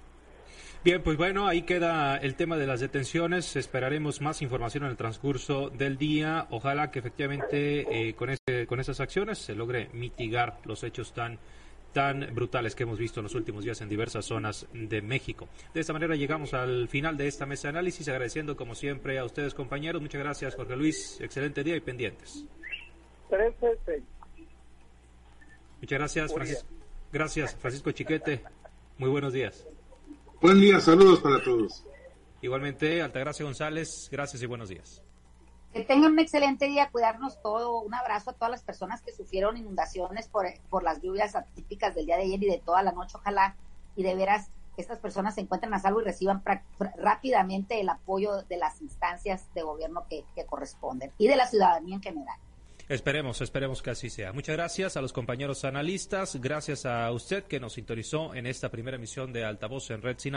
Bien, 0.84 1.02
pues 1.02 1.16
bueno, 1.16 1.46
ahí 1.46 1.62
queda 1.62 2.18
el 2.18 2.34
tema 2.34 2.58
de 2.58 2.66
las 2.66 2.80
detenciones. 2.80 3.56
Esperaremos 3.56 4.20
más 4.20 4.42
información 4.42 4.84
en 4.84 4.90
el 4.90 4.98
transcurso 4.98 5.70
del 5.70 5.96
día. 5.96 6.46
Ojalá 6.50 6.90
que 6.90 6.98
efectivamente 6.98 8.08
eh, 8.08 8.14
con, 8.14 8.28
este, 8.28 8.66
con 8.66 8.80
esas 8.80 9.00
acciones 9.00 9.38
se 9.38 9.54
logre 9.54 9.88
mitigar 9.94 10.58
los 10.64 10.84
hechos 10.84 11.14
tan 11.14 11.38
tan 11.94 12.34
brutales 12.34 12.74
que 12.74 12.82
hemos 12.82 12.98
visto 12.98 13.20
en 13.20 13.24
los 13.24 13.36
últimos 13.36 13.64
días 13.64 13.80
en 13.80 13.88
diversas 13.88 14.26
zonas 14.26 14.66
de 14.74 15.00
México. 15.00 15.48
De 15.72 15.80
esta 15.80 15.92
manera 15.92 16.16
llegamos 16.16 16.52
al 16.52 16.88
final 16.88 17.16
de 17.16 17.28
esta 17.28 17.46
mesa 17.46 17.68
de 17.68 17.78
análisis, 17.78 18.06
agradeciendo 18.08 18.56
como 18.56 18.74
siempre 18.74 19.18
a 19.18 19.24
ustedes 19.24 19.54
compañeros. 19.54 20.02
Muchas 20.02 20.20
gracias 20.20 20.54
Jorge 20.54 20.76
Luis, 20.76 21.18
excelente 21.20 21.62
día 21.62 21.76
y 21.76 21.80
pendientes. 21.80 22.44
Muchas 25.80 25.98
gracias, 25.98 26.34
Francisco. 26.34 26.68
Gracias, 27.12 27.54
Francisco 27.54 27.92
Chiquete. 27.92 28.42
Muy 28.98 29.08
buenos 29.08 29.32
días. 29.32 29.64
Buen 30.44 30.60
día, 30.60 30.78
saludos 30.78 31.20
para 31.20 31.42
todos. 31.42 31.86
Igualmente, 32.42 33.00
Altagracia 33.00 33.46
González, 33.46 34.10
gracias 34.12 34.42
y 34.42 34.46
buenos 34.46 34.68
días. 34.68 35.02
Que 35.72 35.84
tengan 35.84 36.12
un 36.12 36.18
excelente 36.18 36.66
día, 36.66 36.90
cuidarnos 36.92 37.40
todo. 37.40 37.80
Un 37.80 37.94
abrazo 37.94 38.28
a 38.28 38.32
todas 38.34 38.50
las 38.50 38.62
personas 38.62 39.00
que 39.00 39.10
sufrieron 39.10 39.56
inundaciones 39.56 40.28
por, 40.28 40.44
por 40.68 40.82
las 40.82 41.00
lluvias 41.00 41.34
atípicas 41.34 41.94
del 41.94 42.04
día 42.04 42.18
de 42.18 42.24
ayer 42.24 42.42
y 42.42 42.50
de 42.50 42.58
toda 42.62 42.82
la 42.82 42.92
noche. 42.92 43.16
Ojalá 43.16 43.56
y 43.96 44.02
de 44.02 44.14
veras 44.14 44.50
estas 44.76 44.98
personas 44.98 45.34
se 45.34 45.40
encuentren 45.40 45.72
a 45.72 45.78
salvo 45.78 46.02
y 46.02 46.04
reciban 46.04 46.42
rápidamente 46.98 47.80
el 47.80 47.88
apoyo 47.88 48.42
de 48.42 48.58
las 48.58 48.82
instancias 48.82 49.48
de 49.54 49.62
gobierno 49.62 50.04
que 50.10 50.26
corresponden 50.44 51.10
y 51.16 51.26
de 51.26 51.36
la 51.36 51.46
ciudadanía 51.46 51.94
en 51.94 52.02
general. 52.02 52.38
Esperemos, 52.86 53.40
esperemos 53.40 53.80
que 53.80 53.88
así 53.90 54.10
sea. 54.10 54.34
Muchas 54.34 54.56
gracias 54.56 54.98
a 54.98 55.00
los 55.00 55.14
compañeros 55.14 55.64
analistas, 55.64 56.36
gracias 56.38 56.84
a 56.84 57.10
usted 57.12 57.44
que 57.44 57.58
nos 57.58 57.72
sintonizó 57.72 58.34
en 58.34 58.46
esta 58.46 58.70
primera 58.70 58.98
emisión 58.98 59.32
de 59.32 59.42
Altavoz 59.42 59.90
en 59.90 60.02
Red 60.02 60.18
Sinal. 60.18 60.32